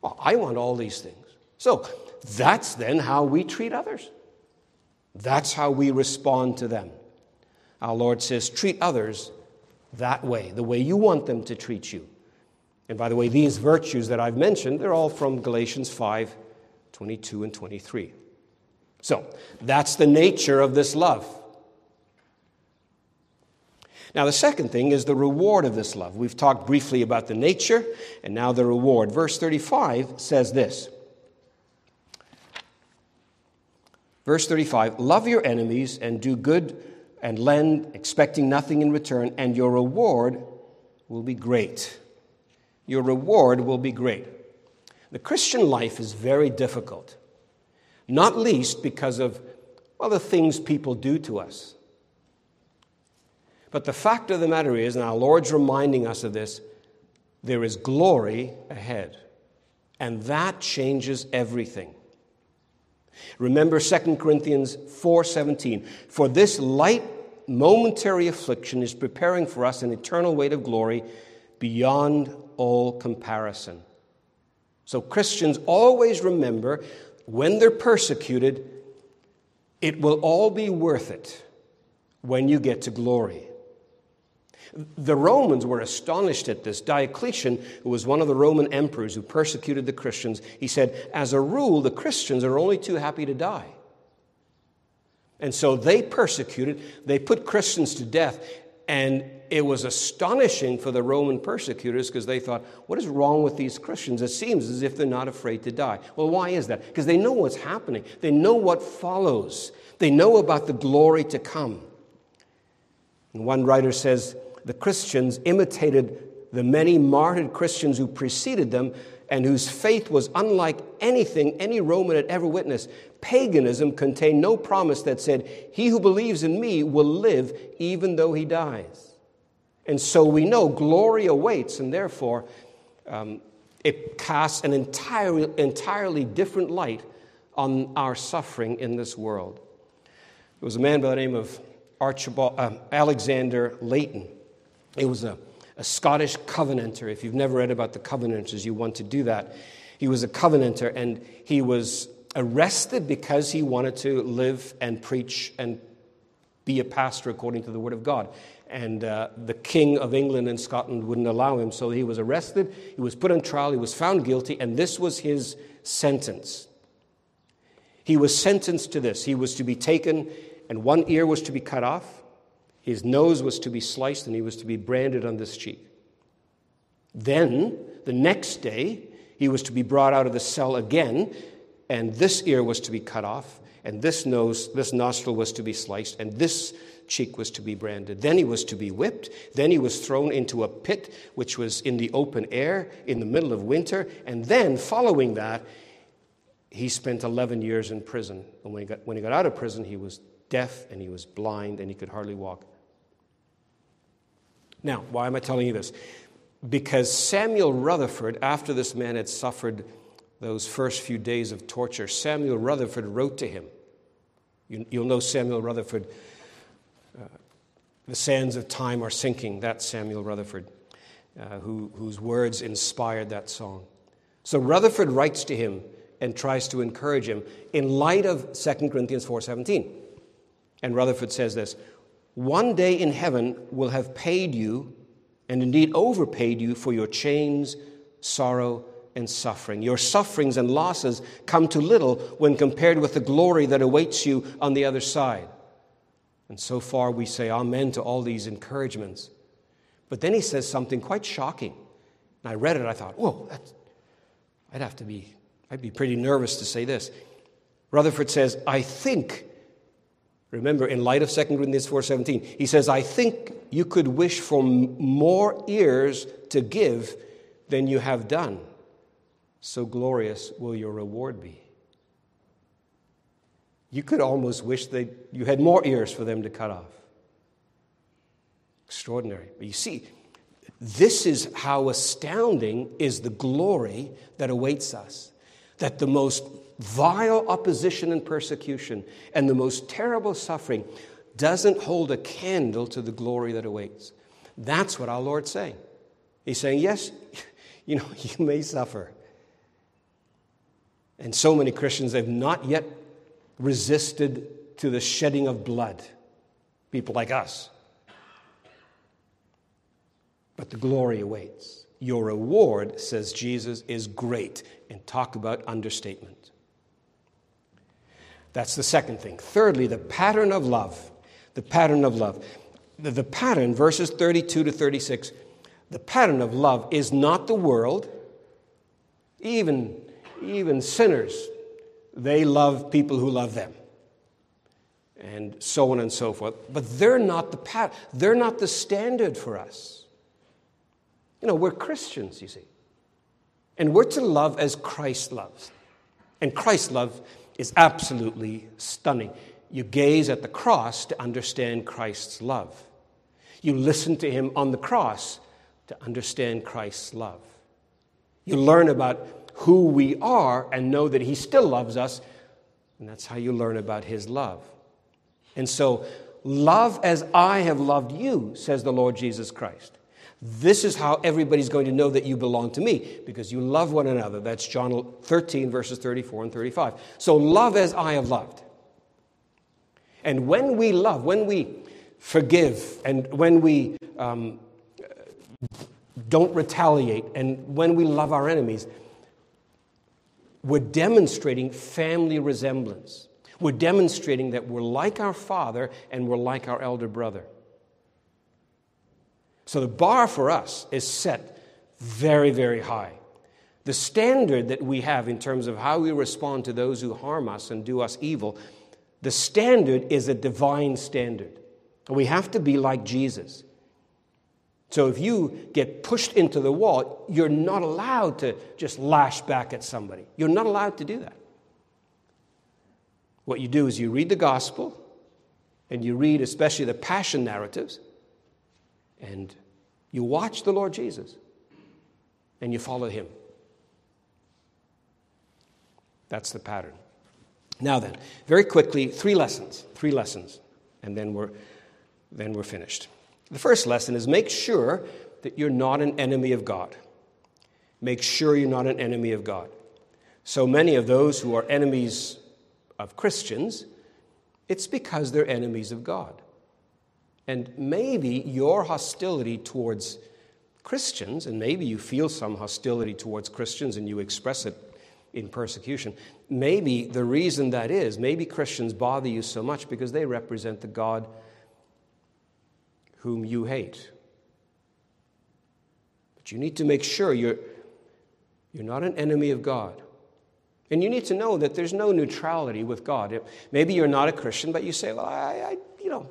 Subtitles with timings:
[0.00, 1.26] Well, I want all these things.
[1.58, 1.88] So
[2.36, 4.10] that's then how we treat others.
[5.14, 6.90] That's how we respond to them.
[7.80, 9.30] Our Lord says, treat others
[9.94, 12.08] that way, the way you want them to treat you.
[12.88, 16.34] And by the way, these virtues that I've mentioned, they're all from Galatians 5
[16.92, 18.12] 22 and 23.
[19.02, 19.24] So
[19.60, 21.24] that's the nature of this love.
[24.14, 26.16] Now, the second thing is the reward of this love.
[26.16, 27.84] We've talked briefly about the nature,
[28.24, 29.12] and now the reward.
[29.12, 30.88] Verse 35 says this
[34.28, 36.84] Verse 35 Love your enemies and do good
[37.22, 40.42] and lend, expecting nothing in return, and your reward
[41.08, 41.98] will be great.
[42.84, 44.26] Your reward will be great.
[45.12, 47.16] The Christian life is very difficult,
[48.06, 49.40] not least because of,
[49.96, 51.74] well, the things people do to us.
[53.70, 56.60] But the fact of the matter is, and our Lord's reminding us of this,
[57.42, 59.16] there is glory ahead.
[59.98, 61.94] And that changes everything.
[63.38, 67.02] Remember 2 Corinthians 4:17, for this light
[67.48, 71.02] momentary affliction is preparing for us an eternal weight of glory
[71.58, 73.82] beyond all comparison.
[74.84, 76.84] So Christians always remember
[77.26, 78.70] when they're persecuted,
[79.80, 81.44] it will all be worth it
[82.22, 83.47] when you get to glory.
[84.72, 86.80] The Romans were astonished at this.
[86.80, 91.32] Diocletian, who was one of the Roman emperors who persecuted the Christians, he said, As
[91.32, 93.66] a rule, the Christians are only too happy to die.
[95.40, 98.40] And so they persecuted, they put Christians to death,
[98.88, 103.56] and it was astonishing for the Roman persecutors because they thought, what is wrong with
[103.56, 104.20] these Christians?
[104.22, 106.00] It seems as if they're not afraid to die.
[106.16, 106.86] Well, why is that?
[106.86, 111.38] Because they know what's happening, they know what follows, they know about the glory to
[111.38, 111.80] come.
[113.34, 114.36] And one writer says,
[114.68, 118.92] the Christians imitated the many martyred Christians who preceded them
[119.30, 122.90] and whose faith was unlike anything any Roman had ever witnessed.
[123.22, 128.34] Paganism contained no promise that said, He who believes in me will live even though
[128.34, 129.14] he dies.
[129.86, 132.44] And so we know glory awaits, and therefore
[133.06, 133.40] um,
[133.82, 137.02] it casts an entirely, entirely different light
[137.56, 139.60] on our suffering in this world.
[140.60, 141.58] There was a man by the name of
[141.98, 144.28] Archibald, uh, Alexander Leighton.
[144.98, 145.38] He was a,
[145.76, 147.08] a Scottish Covenanter.
[147.10, 149.56] If you've never read about the Covenanters, you want to do that.
[149.98, 155.52] He was a Covenanter, and he was arrested because he wanted to live and preach
[155.58, 155.80] and
[156.64, 158.28] be a pastor according to the Word of God.
[158.68, 162.74] And uh, the King of England and Scotland wouldn't allow him, so he was arrested,
[162.94, 166.68] he was put on trial, he was found guilty, and this was his sentence.
[168.04, 169.24] He was sentenced to this.
[169.24, 170.30] He was to be taken,
[170.68, 172.17] and one ear was to be cut off,
[172.88, 175.86] his nose was to be sliced, and he was to be branded on this cheek.
[177.14, 181.34] Then, the next day, he was to be brought out of the cell again,
[181.90, 185.62] and this ear was to be cut off, and this nose, this nostril was to
[185.62, 186.72] be sliced, and this
[187.08, 188.22] cheek was to be branded.
[188.22, 189.28] Then he was to be whipped.
[189.54, 193.26] Then he was thrown into a pit, which was in the open air in the
[193.26, 194.08] middle of winter.
[194.24, 195.62] And then, following that,
[196.70, 198.46] he spent 11 years in prison.
[198.64, 201.10] And when he got, when he got out of prison, he was deaf and he
[201.10, 202.64] was blind and he could hardly walk.
[204.82, 205.92] Now, why am I telling you this?
[206.68, 209.84] Because Samuel Rutherford, after this man had suffered
[210.40, 213.64] those first few days of torture, Samuel Rutherford wrote to him.
[214.68, 216.06] You, will know Samuel Rutherford.
[217.18, 217.24] Uh,
[218.06, 219.60] the sands of time are sinking.
[219.60, 220.68] That's Samuel Rutherford,
[221.40, 223.84] uh, who, whose words inspired that song.
[224.44, 225.82] So Rutherford writes to him
[226.20, 229.90] and tries to encourage him in light of 2 Corinthians 4:17.
[230.82, 231.76] And Rutherford says this,
[232.38, 234.94] one day in heaven will have paid you,
[235.48, 237.74] and indeed overpaid you, for your chains,
[238.20, 238.84] sorrow,
[239.16, 239.82] and suffering.
[239.82, 244.46] Your sufferings and losses come to little when compared with the glory that awaits you
[244.60, 245.48] on the other side.
[246.48, 249.30] And so far, we say amen to all these encouragements.
[250.08, 251.74] But then he says something quite shocking.
[252.44, 253.50] And I read it, I thought, whoa,
[254.72, 255.34] I'd have to be,
[255.72, 257.10] I'd be pretty nervous to say this.
[257.90, 259.44] Rutherford says, I think,
[260.50, 264.62] remember in light of 2 Corinthians 4:17, he says, I think you could wish for
[264.62, 267.14] more ears to give
[267.68, 268.60] than you have done.
[269.60, 271.60] So glorious will your reward be.
[273.90, 276.92] You could almost wish that you had more ears for them to cut off.
[278.86, 279.48] Extraordinary.
[279.58, 280.06] But you see,
[280.80, 285.32] this is how astounding is the glory that awaits us.
[285.78, 286.44] That the most
[286.78, 289.04] vile opposition and persecution
[289.34, 290.84] and the most terrible suffering
[291.36, 294.12] doesn't hold a candle to the glory that awaits.
[294.56, 295.76] That's what our Lord's saying.
[296.44, 297.12] He's saying, yes,
[297.86, 299.12] you know, you may suffer.
[301.18, 302.84] And so many Christians have not yet
[303.58, 306.02] resisted to the shedding of blood.
[306.92, 307.70] People like us.
[310.56, 311.86] But the glory awaits.
[312.00, 314.62] Your reward, says Jesus, is great.
[314.90, 316.37] And talk about understatement.
[318.52, 319.38] That's the second thing.
[319.38, 321.10] Thirdly, the pattern of love.
[321.54, 322.44] The pattern of love.
[322.98, 325.32] The, the pattern, verses 32 to 36,
[325.90, 328.08] the pattern of love is not the world.
[329.40, 330.00] Even,
[330.42, 331.48] even sinners,
[332.14, 333.72] they love people who love them.
[335.20, 336.54] And so on and so forth.
[336.72, 340.04] But they're not the pat- they're not the standard for us.
[341.40, 342.68] You know, we're Christians, you see.
[343.76, 345.70] And we're to love as Christ loves.
[346.40, 347.20] And Christ love
[347.58, 349.32] is absolutely stunning.
[349.70, 352.82] You gaze at the cross to understand Christ's love.
[353.60, 355.40] You listen to him on the cross
[355.88, 357.40] to understand Christ's love.
[358.44, 362.20] You learn about who we are and know that he still loves us,
[362.98, 364.62] and that's how you learn about his love.
[365.56, 366.06] And so,
[366.44, 369.97] love as I have loved you, says the Lord Jesus Christ.
[370.40, 373.92] This is how everybody's going to know that you belong to me, because you love
[373.92, 374.38] one another.
[374.40, 376.94] That's John 13, verses 34 and 35.
[377.18, 378.62] So, love as I have loved.
[380.22, 381.68] And when we love, when we
[382.18, 384.60] forgive, and when we um,
[386.28, 388.86] don't retaliate, and when we love our enemies,
[390.62, 393.28] we're demonstrating family resemblance.
[393.60, 397.44] We're demonstrating that we're like our father and we're like our elder brother.
[399.68, 401.62] So the bar for us is set
[401.98, 403.12] very, very high.
[403.84, 407.50] The standard that we have in terms of how we respond to those who harm
[407.50, 408.56] us and do us evil,
[409.20, 411.60] the standard is a divine standard.
[412.06, 413.62] And we have to be like Jesus.
[414.88, 419.74] So if you get pushed into the wall, you're not allowed to just lash back
[419.74, 420.24] at somebody.
[420.38, 421.36] You're not allowed to do that.
[423.44, 424.98] What you do is you read the gospel,
[425.90, 428.00] and you read especially the passion narratives,
[429.20, 429.54] and
[430.10, 431.34] you watch the Lord Jesus
[432.60, 433.26] and you follow him.
[436.28, 436.92] That's the pattern.
[437.80, 438.16] Now then,
[438.46, 439.84] very quickly, three lessons.
[439.94, 440.60] Three lessons,
[441.02, 441.50] and then we're,
[442.32, 443.08] then we're finished.
[443.50, 445.02] The first lesson is make sure
[445.42, 446.96] that you're not an enemy of God.
[448.00, 449.70] Make sure you're not an enemy of God.
[450.44, 452.38] So many of those who are enemies
[452.98, 453.84] of Christians,
[454.68, 456.34] it's because they're enemies of God.
[457.48, 460.18] And maybe your hostility towards
[460.84, 464.76] Christians, and maybe you feel some hostility towards Christians and you express it
[465.32, 466.14] in persecution,
[466.50, 470.86] maybe the reason that is, maybe Christians bother you so much because they represent the
[470.86, 471.26] God
[473.18, 474.10] whom you hate.
[476.36, 477.58] But you need to make sure you're,
[478.72, 480.02] you're not an enemy of God.
[480.90, 483.40] And you need to know that there's no neutrality with God.
[483.72, 486.26] Maybe you're not a Christian, but you say, well, I, I you know,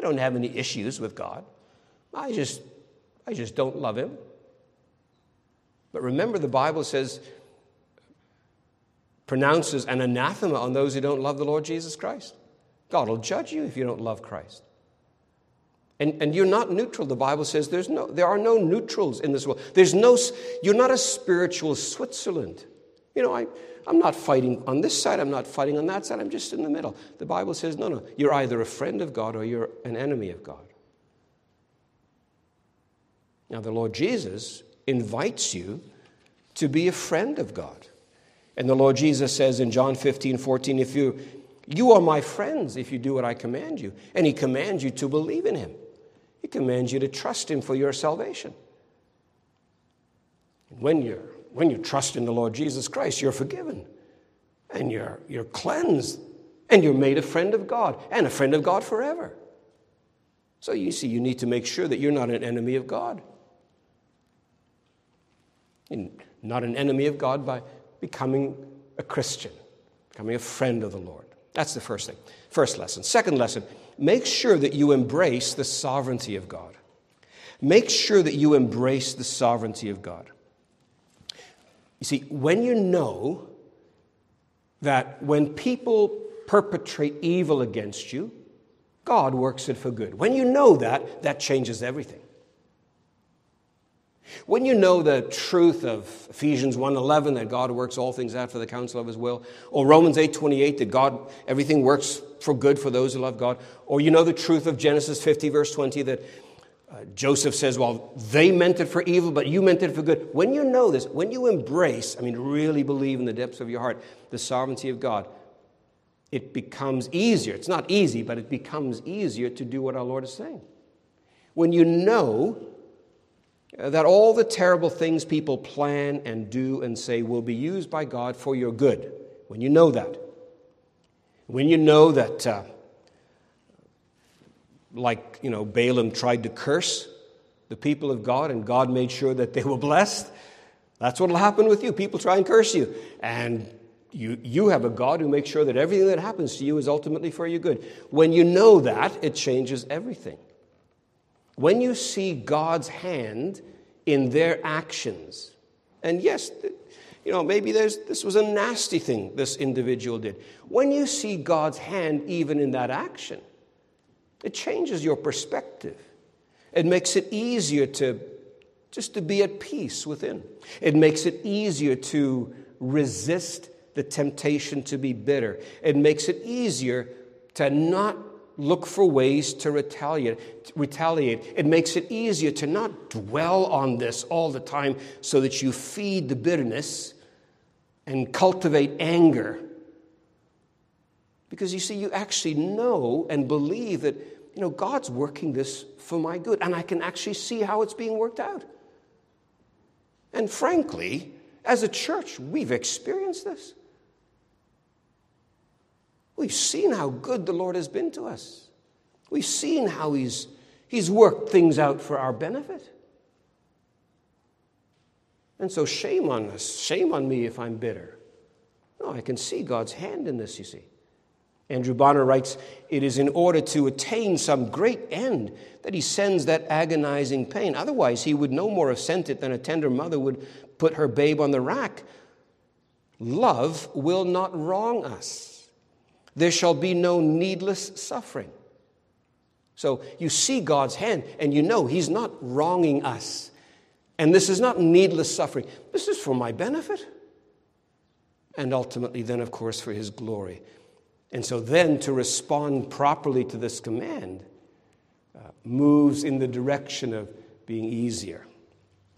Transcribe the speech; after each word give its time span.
I 0.00 0.02
don't 0.02 0.16
have 0.16 0.34
any 0.34 0.56
issues 0.56 0.98
with 0.98 1.14
God. 1.14 1.44
I 2.14 2.32
just, 2.32 2.62
I 3.26 3.34
just 3.34 3.54
don't 3.54 3.76
love 3.76 3.98
Him. 3.98 4.16
But 5.92 6.02
remember, 6.02 6.38
the 6.38 6.48
Bible 6.48 6.84
says, 6.84 7.20
pronounces 9.26 9.84
an 9.84 10.00
anathema 10.00 10.58
on 10.58 10.72
those 10.72 10.94
who 10.94 11.02
don't 11.02 11.20
love 11.20 11.36
the 11.36 11.44
Lord 11.44 11.66
Jesus 11.66 11.96
Christ. 11.96 12.34
God 12.88 13.10
will 13.10 13.18
judge 13.18 13.52
you 13.52 13.64
if 13.64 13.76
you 13.76 13.84
don't 13.84 14.00
love 14.00 14.22
Christ. 14.22 14.62
And, 15.98 16.22
and 16.22 16.34
you're 16.34 16.46
not 16.46 16.72
neutral. 16.72 17.06
The 17.06 17.14
Bible 17.14 17.44
says 17.44 17.68
there's 17.68 17.90
no, 17.90 18.06
there 18.06 18.26
are 18.26 18.38
no 18.38 18.56
neutrals 18.56 19.20
in 19.20 19.32
this 19.32 19.46
world. 19.46 19.60
There's 19.74 19.92
no, 19.92 20.16
you're 20.62 20.74
not 20.74 20.90
a 20.90 20.96
spiritual 20.96 21.74
Switzerland. 21.74 22.64
You 23.14 23.22
know, 23.22 23.34
I, 23.34 23.46
I'm 23.86 23.98
not 23.98 24.14
fighting 24.14 24.62
on 24.66 24.80
this 24.80 25.00
side, 25.00 25.20
I'm 25.20 25.30
not 25.30 25.46
fighting 25.46 25.78
on 25.78 25.86
that 25.86 26.06
side, 26.06 26.20
I'm 26.20 26.30
just 26.30 26.52
in 26.52 26.62
the 26.62 26.70
middle. 26.70 26.96
The 27.18 27.26
Bible 27.26 27.54
says, 27.54 27.76
no, 27.76 27.88
no, 27.88 28.02
you're 28.16 28.32
either 28.32 28.60
a 28.60 28.66
friend 28.66 29.02
of 29.02 29.12
God 29.12 29.34
or 29.34 29.44
you're 29.44 29.70
an 29.84 29.96
enemy 29.96 30.30
of 30.30 30.44
God. 30.44 30.64
Now, 33.48 33.60
the 33.60 33.72
Lord 33.72 33.92
Jesus 33.92 34.62
invites 34.86 35.54
you 35.54 35.82
to 36.54 36.68
be 36.68 36.88
a 36.88 36.92
friend 36.92 37.38
of 37.38 37.52
God. 37.52 37.86
And 38.56 38.68
the 38.68 38.76
Lord 38.76 38.96
Jesus 38.96 39.34
says 39.34 39.58
in 39.58 39.70
John 39.70 39.94
15, 39.94 40.38
14, 40.38 40.78
if 40.78 40.94
you, 40.94 41.18
you 41.66 41.92
are 41.92 42.00
my 42.00 42.20
friends 42.20 42.76
if 42.76 42.92
you 42.92 42.98
do 42.98 43.14
what 43.14 43.24
I 43.24 43.34
command 43.34 43.80
you. 43.80 43.92
And 44.14 44.26
He 44.26 44.32
commands 44.32 44.84
you 44.84 44.90
to 44.90 45.08
believe 45.08 45.46
in 45.46 45.56
Him, 45.56 45.72
He 46.42 46.48
commands 46.48 46.92
you 46.92 47.00
to 47.00 47.08
trust 47.08 47.50
Him 47.50 47.60
for 47.60 47.74
your 47.74 47.92
salvation. 47.92 48.54
And 50.70 50.80
when 50.80 51.02
you're 51.02 51.39
when 51.52 51.70
you 51.70 51.78
trust 51.78 52.16
in 52.16 52.24
the 52.24 52.32
Lord 52.32 52.52
Jesus 52.52 52.88
Christ, 52.88 53.20
you're 53.20 53.32
forgiven 53.32 53.86
and 54.70 54.90
you're, 54.90 55.20
you're 55.28 55.44
cleansed 55.44 56.20
and 56.68 56.84
you're 56.84 56.94
made 56.94 57.18
a 57.18 57.22
friend 57.22 57.54
of 57.54 57.66
God 57.66 58.00
and 58.10 58.26
a 58.26 58.30
friend 58.30 58.54
of 58.54 58.62
God 58.62 58.84
forever. 58.84 59.34
So 60.60 60.72
you 60.72 60.92
see, 60.92 61.08
you 61.08 61.20
need 61.20 61.38
to 61.40 61.46
make 61.46 61.66
sure 61.66 61.88
that 61.88 61.98
you're 61.98 62.12
not 62.12 62.30
an 62.30 62.44
enemy 62.44 62.76
of 62.76 62.86
God. 62.86 63.22
And 65.90 66.22
not 66.42 66.62
an 66.62 66.76
enemy 66.76 67.06
of 67.06 67.18
God 67.18 67.44
by 67.44 67.62
becoming 68.00 68.54
a 68.98 69.02
Christian, 69.02 69.52
becoming 70.10 70.36
a 70.36 70.38
friend 70.38 70.84
of 70.84 70.92
the 70.92 70.98
Lord. 70.98 71.26
That's 71.52 71.74
the 71.74 71.80
first 71.80 72.06
thing. 72.06 72.16
First 72.50 72.78
lesson. 72.78 73.02
Second 73.02 73.38
lesson, 73.38 73.64
make 73.98 74.24
sure 74.24 74.56
that 74.56 74.72
you 74.72 74.92
embrace 74.92 75.54
the 75.54 75.64
sovereignty 75.64 76.36
of 76.36 76.48
God. 76.48 76.76
Make 77.60 77.90
sure 77.90 78.22
that 78.22 78.34
you 78.34 78.54
embrace 78.54 79.14
the 79.14 79.24
sovereignty 79.24 79.90
of 79.90 80.00
God. 80.00 80.30
You 82.00 82.06
see, 82.06 82.20
when 82.28 82.62
you 82.62 82.74
know 82.74 83.48
that 84.82 85.22
when 85.22 85.50
people 85.50 86.08
perpetrate 86.46 87.14
evil 87.20 87.62
against 87.62 88.12
you, 88.12 88.32
God 89.04 89.34
works 89.34 89.68
it 89.68 89.76
for 89.76 89.90
good. 89.90 90.14
When 90.14 90.32
you 90.32 90.44
know 90.44 90.76
that, 90.76 91.22
that 91.22 91.38
changes 91.38 91.82
everything. 91.82 92.20
When 94.46 94.64
you 94.64 94.74
know 94.74 95.02
the 95.02 95.22
truth 95.22 95.84
of 95.84 96.04
Ephesians 96.30 96.76
1:11 96.76 97.34
that 97.34 97.48
God 97.48 97.70
works 97.72 97.98
all 97.98 98.12
things 98.12 98.34
out 98.34 98.50
for 98.50 98.58
the 98.58 98.66
counsel 98.66 99.00
of 99.00 99.06
his 99.06 99.16
will, 99.16 99.42
or 99.70 99.86
Romans 99.86 100.16
8:28 100.16 100.78
that 100.78 100.90
God 100.90 101.18
everything 101.48 101.82
works 101.82 102.22
for 102.40 102.54
good 102.54 102.78
for 102.78 102.90
those 102.90 103.14
who 103.14 103.20
love 103.20 103.38
God, 103.38 103.58
or 103.86 104.00
you 104.00 104.10
know 104.10 104.22
the 104.22 104.32
truth 104.32 104.66
of 104.66 104.78
Genesis 104.78 105.22
50 105.22 105.48
verse 105.48 105.72
20 105.72 106.02
that 106.02 106.22
uh, 106.90 107.04
Joseph 107.14 107.54
says, 107.54 107.78
Well, 107.78 108.12
they 108.16 108.50
meant 108.50 108.80
it 108.80 108.86
for 108.86 109.02
evil, 109.02 109.30
but 109.30 109.46
you 109.46 109.62
meant 109.62 109.82
it 109.82 109.94
for 109.94 110.02
good. 110.02 110.28
When 110.32 110.52
you 110.52 110.64
know 110.64 110.90
this, 110.90 111.06
when 111.06 111.30
you 111.30 111.46
embrace, 111.46 112.16
I 112.18 112.22
mean, 112.22 112.36
really 112.36 112.82
believe 112.82 113.20
in 113.20 113.26
the 113.26 113.32
depths 113.32 113.60
of 113.60 113.70
your 113.70 113.80
heart 113.80 114.02
the 114.30 114.38
sovereignty 114.38 114.88
of 114.88 114.98
God, 114.98 115.28
it 116.32 116.52
becomes 116.52 117.08
easier. 117.12 117.54
It's 117.54 117.68
not 117.68 117.88
easy, 117.90 118.22
but 118.22 118.38
it 118.38 118.50
becomes 118.50 119.02
easier 119.02 119.50
to 119.50 119.64
do 119.64 119.82
what 119.82 119.96
our 119.96 120.02
Lord 120.02 120.24
is 120.24 120.32
saying. 120.32 120.60
When 121.54 121.72
you 121.72 121.84
know 121.84 122.60
that 123.76 124.04
all 124.04 124.34
the 124.34 124.44
terrible 124.44 124.90
things 124.90 125.24
people 125.24 125.58
plan 125.58 126.22
and 126.24 126.50
do 126.50 126.82
and 126.82 126.98
say 126.98 127.22
will 127.22 127.42
be 127.42 127.54
used 127.54 127.88
by 127.88 128.04
God 128.04 128.36
for 128.36 128.56
your 128.56 128.72
good, 128.72 129.12
when 129.46 129.60
you 129.60 129.68
know 129.68 129.92
that, 129.92 130.18
when 131.46 131.68
you 131.68 131.78
know 131.78 132.10
that. 132.10 132.46
Uh, 132.46 132.62
like, 134.92 135.38
you 135.42 135.50
know, 135.50 135.64
Balaam 135.64 136.10
tried 136.10 136.42
to 136.44 136.48
curse 136.48 137.08
the 137.68 137.76
people 137.76 138.10
of 138.10 138.22
God 138.22 138.50
and 138.50 138.66
God 138.66 138.90
made 138.90 139.10
sure 139.10 139.34
that 139.34 139.52
they 139.52 139.62
were 139.62 139.78
blessed. 139.78 140.30
That's 140.98 141.20
what 141.20 141.30
will 141.30 141.36
happen 141.36 141.68
with 141.68 141.82
you. 141.82 141.92
People 141.92 142.18
try 142.18 142.36
and 142.36 142.44
curse 142.44 142.74
you. 142.74 142.94
And 143.20 143.72
you, 144.12 144.38
you 144.42 144.68
have 144.68 144.84
a 144.84 144.90
God 144.90 145.20
who 145.20 145.28
makes 145.28 145.48
sure 145.48 145.64
that 145.64 145.76
everything 145.76 146.08
that 146.08 146.18
happens 146.18 146.56
to 146.56 146.64
you 146.64 146.78
is 146.78 146.88
ultimately 146.88 147.30
for 147.30 147.46
your 147.46 147.60
good. 147.60 147.84
When 148.10 148.32
you 148.32 148.44
know 148.44 148.80
that, 148.80 149.16
it 149.22 149.34
changes 149.34 149.86
everything. 149.88 150.36
When 151.56 151.80
you 151.80 151.94
see 151.94 152.34
God's 152.34 152.88
hand 152.88 153.60
in 154.06 154.30
their 154.30 154.60
actions, 154.64 155.52
and 156.02 156.20
yes, 156.20 156.50
you 157.24 157.32
know, 157.32 157.42
maybe 157.42 157.70
this 157.70 158.24
was 158.24 158.36
a 158.36 158.42
nasty 158.42 158.98
thing 158.98 159.36
this 159.36 159.56
individual 159.56 160.18
did. 160.18 160.36
When 160.68 160.90
you 160.90 161.06
see 161.06 161.36
God's 161.36 161.78
hand 161.78 162.22
even 162.26 162.58
in 162.58 162.72
that 162.72 162.90
action, 162.90 163.40
it 164.42 164.54
changes 164.54 165.04
your 165.04 165.16
perspective. 165.16 165.96
It 166.72 166.86
makes 166.86 167.16
it 167.16 167.28
easier 167.30 167.86
to 167.86 168.20
just 168.90 169.14
to 169.14 169.22
be 169.22 169.42
at 169.42 169.60
peace 169.60 170.06
within. 170.06 170.42
It 170.80 170.96
makes 170.96 171.24
it 171.26 171.40
easier 171.44 171.94
to 171.94 172.54
resist 172.80 173.70
the 173.94 174.02
temptation 174.02 174.82
to 174.84 174.98
be 174.98 175.12
bitter. 175.12 175.60
It 175.82 175.96
makes 175.96 176.28
it 176.28 176.42
easier 176.44 177.08
to 177.54 177.70
not 177.70 178.16
look 178.56 178.86
for 178.86 179.04
ways 179.06 179.54
to 179.54 179.70
retaliate. 179.70 180.72
retaliate. 180.74 181.52
It 181.56 181.66
makes 181.66 181.96
it 181.96 182.10
easier 182.10 182.50
to 182.52 182.66
not 182.66 183.10
dwell 183.10 183.66
on 183.66 183.98
this 183.98 184.24
all 184.24 184.50
the 184.50 184.60
time 184.60 184.96
so 185.20 185.40
that 185.40 185.62
you 185.62 185.72
feed 185.72 186.28
the 186.28 186.36
bitterness 186.36 187.14
and 188.06 188.32
cultivate 188.32 188.92
anger 188.98 189.60
because 191.50 191.74
you 191.74 191.80
see, 191.80 191.96
you 191.96 192.10
actually 192.12 192.54
know 192.54 193.26
and 193.28 193.46
believe 193.46 194.02
that, 194.02 194.14
you 194.54 194.62
know, 194.62 194.70
God's 194.70 195.10
working 195.10 195.52
this 195.52 195.84
for 195.98 196.18
my 196.18 196.38
good, 196.38 196.62
and 196.62 196.74
I 196.74 196.82
can 196.82 197.02
actually 197.02 197.34
see 197.34 197.60
how 197.60 197.82
it's 197.82 197.92
being 197.92 198.16
worked 198.16 198.40
out. 198.40 198.64
And 200.32 200.48
frankly, 200.48 201.32
as 201.64 201.82
a 201.82 201.88
church, 201.88 202.38
we've 202.38 202.70
experienced 202.70 203.44
this. 203.44 203.74
We've 206.36 206.52
seen 206.52 206.92
how 206.92 207.10
good 207.10 207.44
the 207.44 207.52
Lord 207.52 207.74
has 207.76 207.88
been 207.88 208.12
to 208.12 208.26
us. 208.26 208.68
We've 209.28 209.44
seen 209.44 209.88
how 209.88 210.12
He's, 210.12 210.46
he's 210.88 211.10
worked 211.10 211.50
things 211.50 211.78
out 211.78 212.00
for 212.00 212.18
our 212.18 212.32
benefit. 212.32 212.82
And 215.58 215.70
so, 215.70 215.84
shame 215.84 216.30
on 216.30 216.48
us. 216.50 216.78
Shame 216.78 217.12
on 217.12 217.28
me 217.28 217.44
if 217.44 217.58
I'm 217.58 217.76
bitter. 217.76 218.18
No, 219.00 219.12
I 219.12 219.20
can 219.20 219.36
see 219.36 219.62
God's 219.62 219.92
hand 219.92 220.26
in 220.28 220.38
this, 220.38 220.58
you 220.58 220.64
see. 220.64 220.84
Andrew 221.70 221.94
Bonar 221.94 222.24
writes, 222.24 222.58
It 222.88 223.02
is 223.02 223.18
in 223.18 223.28
order 223.28 223.60
to 223.60 223.86
attain 223.86 224.36
some 224.36 224.70
great 224.70 225.00
end 225.10 225.56
that 225.82 225.94
he 225.94 226.00
sends 226.00 226.46
that 226.46 226.66
agonizing 226.68 227.46
pain. 227.46 227.74
Otherwise, 227.74 228.24
he 228.24 228.34
would 228.34 228.50
no 228.50 228.68
more 228.68 228.88
have 228.88 228.98
sent 228.98 229.30
it 229.30 229.40
than 229.40 229.52
a 229.52 229.58
tender 229.58 229.88
mother 229.88 230.18
would 230.18 230.46
put 230.78 230.94
her 230.94 231.08
babe 231.08 231.40
on 231.40 231.52
the 231.52 231.60
rack. 231.60 232.02
Love 233.20 233.88
will 233.94 234.24
not 234.24 234.58
wrong 234.58 235.04
us. 235.04 235.68
There 236.34 236.50
shall 236.50 236.74
be 236.74 236.92
no 236.92 237.20
needless 237.20 237.92
suffering. 237.94 238.50
So 239.76 240.02
you 240.18 240.28
see 240.28 240.60
God's 240.60 240.96
hand 240.96 241.24
and 241.38 241.54
you 241.54 241.62
know 241.62 241.86
He's 241.86 242.08
not 242.08 242.32
wronging 242.40 243.04
us. 243.04 243.50
And 244.18 244.34
this 244.34 244.48
is 244.48 244.60
not 244.60 244.78
needless 244.78 245.34
suffering. 245.34 245.66
This 245.92 246.08
is 246.08 246.18
for 246.18 246.34
my 246.34 246.52
benefit. 246.52 247.06
And 248.56 248.74
ultimately, 248.74 249.22
then, 249.22 249.40
of 249.40 249.50
course, 249.50 249.80
for 249.80 249.92
His 249.92 250.10
glory. 250.10 250.60
And 251.32 251.44
so 251.44 251.60
then 251.60 251.98
to 252.00 252.12
respond 252.12 252.90
properly 252.90 253.44
to 253.44 253.56
this 253.56 253.80
command 253.80 254.44
uh, 255.36 255.50
moves 255.64 256.24
in 256.24 256.38
the 256.38 256.48
direction 256.48 257.14
of 257.14 257.28
being 257.66 257.84
easier. 257.84 258.46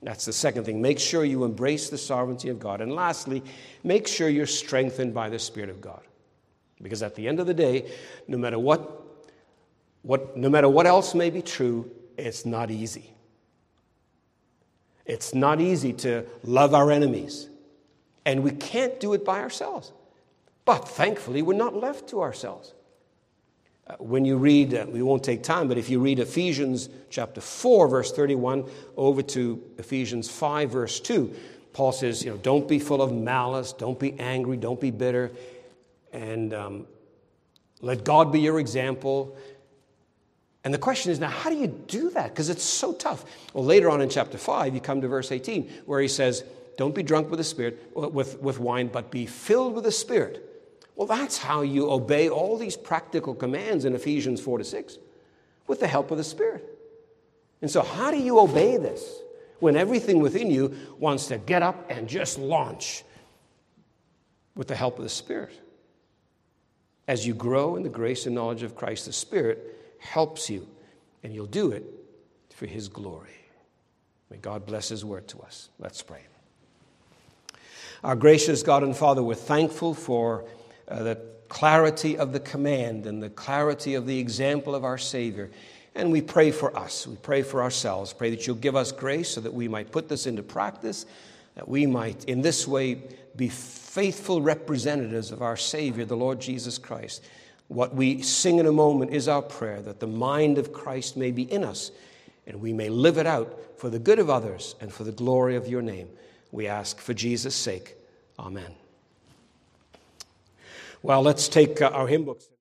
That's 0.02 0.24
the 0.24 0.32
second 0.32 0.64
thing. 0.64 0.82
Make 0.82 0.98
sure 0.98 1.24
you 1.24 1.44
embrace 1.44 1.88
the 1.88 1.96
sovereignty 1.96 2.48
of 2.48 2.58
God. 2.58 2.80
And 2.80 2.92
lastly, 2.92 3.42
make 3.84 4.08
sure 4.08 4.28
you're 4.28 4.46
strengthened 4.46 5.14
by 5.14 5.28
the 5.30 5.38
Spirit 5.38 5.70
of 5.70 5.80
God. 5.80 6.02
Because 6.82 7.02
at 7.02 7.14
the 7.14 7.28
end 7.28 7.38
of 7.38 7.46
the 7.46 7.54
day, 7.54 7.90
no 8.26 8.36
matter 8.36 8.58
what, 8.58 9.00
what, 10.02 10.36
no 10.36 10.50
matter 10.50 10.68
what 10.68 10.86
else 10.86 11.14
may 11.14 11.30
be 11.30 11.40
true, 11.40 11.90
it's 12.18 12.44
not 12.44 12.70
easy. 12.70 13.14
It's 15.06 15.34
not 15.34 15.60
easy 15.60 15.92
to 15.94 16.26
love 16.42 16.74
our 16.74 16.90
enemies. 16.90 17.48
And 18.26 18.42
we 18.42 18.50
can't 18.50 18.98
do 19.00 19.14
it 19.14 19.24
by 19.24 19.40
ourselves. 19.40 19.92
But 20.64 20.88
thankfully, 20.88 21.42
we're 21.42 21.54
not 21.54 21.74
left 21.74 22.08
to 22.10 22.22
ourselves. 22.22 22.72
Uh, 23.86 23.96
when 23.98 24.24
you 24.24 24.36
read, 24.36 24.74
uh, 24.74 24.86
we 24.88 25.02
won't 25.02 25.24
take 25.24 25.42
time, 25.42 25.66
but 25.66 25.76
if 25.76 25.90
you 25.90 25.98
read 25.98 26.20
Ephesians 26.20 26.88
chapter 27.10 27.40
4, 27.40 27.88
verse 27.88 28.12
31, 28.12 28.64
over 28.96 29.22
to 29.22 29.60
Ephesians 29.78 30.30
5, 30.30 30.70
verse 30.70 31.00
2, 31.00 31.34
Paul 31.72 31.90
says, 31.90 32.22
you 32.22 32.30
know, 32.30 32.36
don't 32.36 32.68
be 32.68 32.78
full 32.78 33.02
of 33.02 33.12
malice, 33.12 33.72
don't 33.72 33.98
be 33.98 34.18
angry, 34.20 34.56
don't 34.56 34.80
be 34.80 34.92
bitter, 34.92 35.32
and 36.12 36.54
um, 36.54 36.86
let 37.80 38.04
God 38.04 38.30
be 38.30 38.40
your 38.40 38.60
example. 38.60 39.36
And 40.62 40.72
the 40.72 40.78
question 40.78 41.10
is 41.10 41.18
now, 41.18 41.30
how 41.30 41.50
do 41.50 41.56
you 41.56 41.66
do 41.66 42.10
that? 42.10 42.28
Because 42.28 42.50
it's 42.50 42.62
so 42.62 42.92
tough. 42.92 43.24
Well, 43.52 43.64
later 43.64 43.90
on 43.90 44.00
in 44.00 44.08
chapter 44.08 44.38
5, 44.38 44.74
you 44.74 44.80
come 44.80 45.00
to 45.00 45.08
verse 45.08 45.32
18, 45.32 45.68
where 45.86 46.00
he 46.00 46.08
says, 46.08 46.44
Don't 46.76 46.94
be 46.94 47.02
drunk 47.02 47.30
with 47.30 47.38
the 47.38 47.44
Spirit, 47.44 47.90
with, 47.96 48.38
with 48.40 48.60
wine, 48.60 48.88
but 48.88 49.10
be 49.10 49.26
filled 49.26 49.74
with 49.74 49.84
the 49.84 49.92
Spirit. 49.92 50.51
Well, 51.02 51.18
that's 51.18 51.36
how 51.36 51.62
you 51.62 51.90
obey 51.90 52.28
all 52.28 52.56
these 52.56 52.76
practical 52.76 53.34
commands 53.34 53.84
in 53.84 53.92
Ephesians 53.92 54.40
4 54.40 54.58
to 54.58 54.64
6 54.64 54.98
with 55.66 55.80
the 55.80 55.88
help 55.88 56.12
of 56.12 56.16
the 56.16 56.22
Spirit. 56.22 56.64
And 57.60 57.68
so, 57.68 57.82
how 57.82 58.12
do 58.12 58.18
you 58.18 58.38
obey 58.38 58.76
this 58.76 59.04
when 59.58 59.76
everything 59.76 60.20
within 60.20 60.48
you 60.48 60.76
wants 61.00 61.26
to 61.26 61.38
get 61.38 61.60
up 61.60 61.90
and 61.90 62.08
just 62.08 62.38
launch 62.38 63.02
with 64.54 64.68
the 64.68 64.76
help 64.76 64.98
of 64.98 65.02
the 65.02 65.08
Spirit? 65.08 65.60
As 67.08 67.26
you 67.26 67.34
grow 67.34 67.74
in 67.74 67.82
the 67.82 67.88
grace 67.88 68.26
and 68.26 68.34
knowledge 68.36 68.62
of 68.62 68.76
Christ, 68.76 69.06
the 69.06 69.12
Spirit 69.12 69.76
helps 69.98 70.48
you, 70.48 70.68
and 71.24 71.34
you'll 71.34 71.46
do 71.46 71.72
it 71.72 71.84
for 72.54 72.66
His 72.66 72.86
glory. 72.86 73.40
May 74.30 74.36
God 74.36 74.66
bless 74.66 74.90
His 74.90 75.04
word 75.04 75.26
to 75.26 75.40
us. 75.40 75.68
Let's 75.80 76.00
pray. 76.00 76.20
Our 78.04 78.14
gracious 78.14 78.62
God 78.62 78.84
and 78.84 78.96
Father, 78.96 79.20
we're 79.20 79.34
thankful 79.34 79.94
for 79.94 80.44
uh, 80.88 81.02
the 81.02 81.18
clarity 81.48 82.16
of 82.16 82.32
the 82.32 82.40
command 82.40 83.06
and 83.06 83.22
the 83.22 83.30
clarity 83.30 83.94
of 83.94 84.06
the 84.06 84.18
example 84.18 84.74
of 84.74 84.84
our 84.84 84.98
Savior. 84.98 85.50
And 85.94 86.10
we 86.10 86.22
pray 86.22 86.50
for 86.50 86.74
us. 86.76 87.06
We 87.06 87.16
pray 87.16 87.42
for 87.42 87.62
ourselves. 87.62 88.12
Pray 88.12 88.30
that 88.30 88.46
you'll 88.46 88.56
give 88.56 88.76
us 88.76 88.92
grace 88.92 89.28
so 89.28 89.40
that 89.42 89.52
we 89.52 89.68
might 89.68 89.92
put 89.92 90.08
this 90.08 90.26
into 90.26 90.42
practice, 90.42 91.04
that 91.54 91.68
we 91.68 91.86
might, 91.86 92.24
in 92.24 92.40
this 92.40 92.66
way, 92.66 93.02
be 93.36 93.48
faithful 93.48 94.40
representatives 94.40 95.30
of 95.30 95.42
our 95.42 95.56
Savior, 95.56 96.04
the 96.04 96.16
Lord 96.16 96.40
Jesus 96.40 96.78
Christ. 96.78 97.22
What 97.68 97.94
we 97.94 98.22
sing 98.22 98.58
in 98.58 98.66
a 98.66 98.72
moment 98.72 99.12
is 99.12 99.28
our 99.28 99.42
prayer 99.42 99.82
that 99.82 100.00
the 100.00 100.06
mind 100.06 100.58
of 100.58 100.72
Christ 100.72 101.16
may 101.16 101.30
be 101.30 101.42
in 101.42 101.64
us 101.64 101.90
and 102.46 102.60
we 102.60 102.72
may 102.72 102.88
live 102.88 103.18
it 103.18 103.26
out 103.26 103.58
for 103.76 103.90
the 103.90 103.98
good 103.98 104.18
of 104.18 104.30
others 104.30 104.74
and 104.80 104.92
for 104.92 105.04
the 105.04 105.12
glory 105.12 105.56
of 105.56 105.68
your 105.68 105.82
name. 105.82 106.08
We 106.50 106.66
ask 106.66 106.98
for 106.98 107.14
Jesus' 107.14 107.54
sake. 107.54 107.96
Amen. 108.38 108.81
Well, 111.02 111.22
let's 111.22 111.48
take 111.48 111.82
uh, 111.82 111.90
our 111.92 112.06
hymn 112.06 112.24
books. 112.24 112.52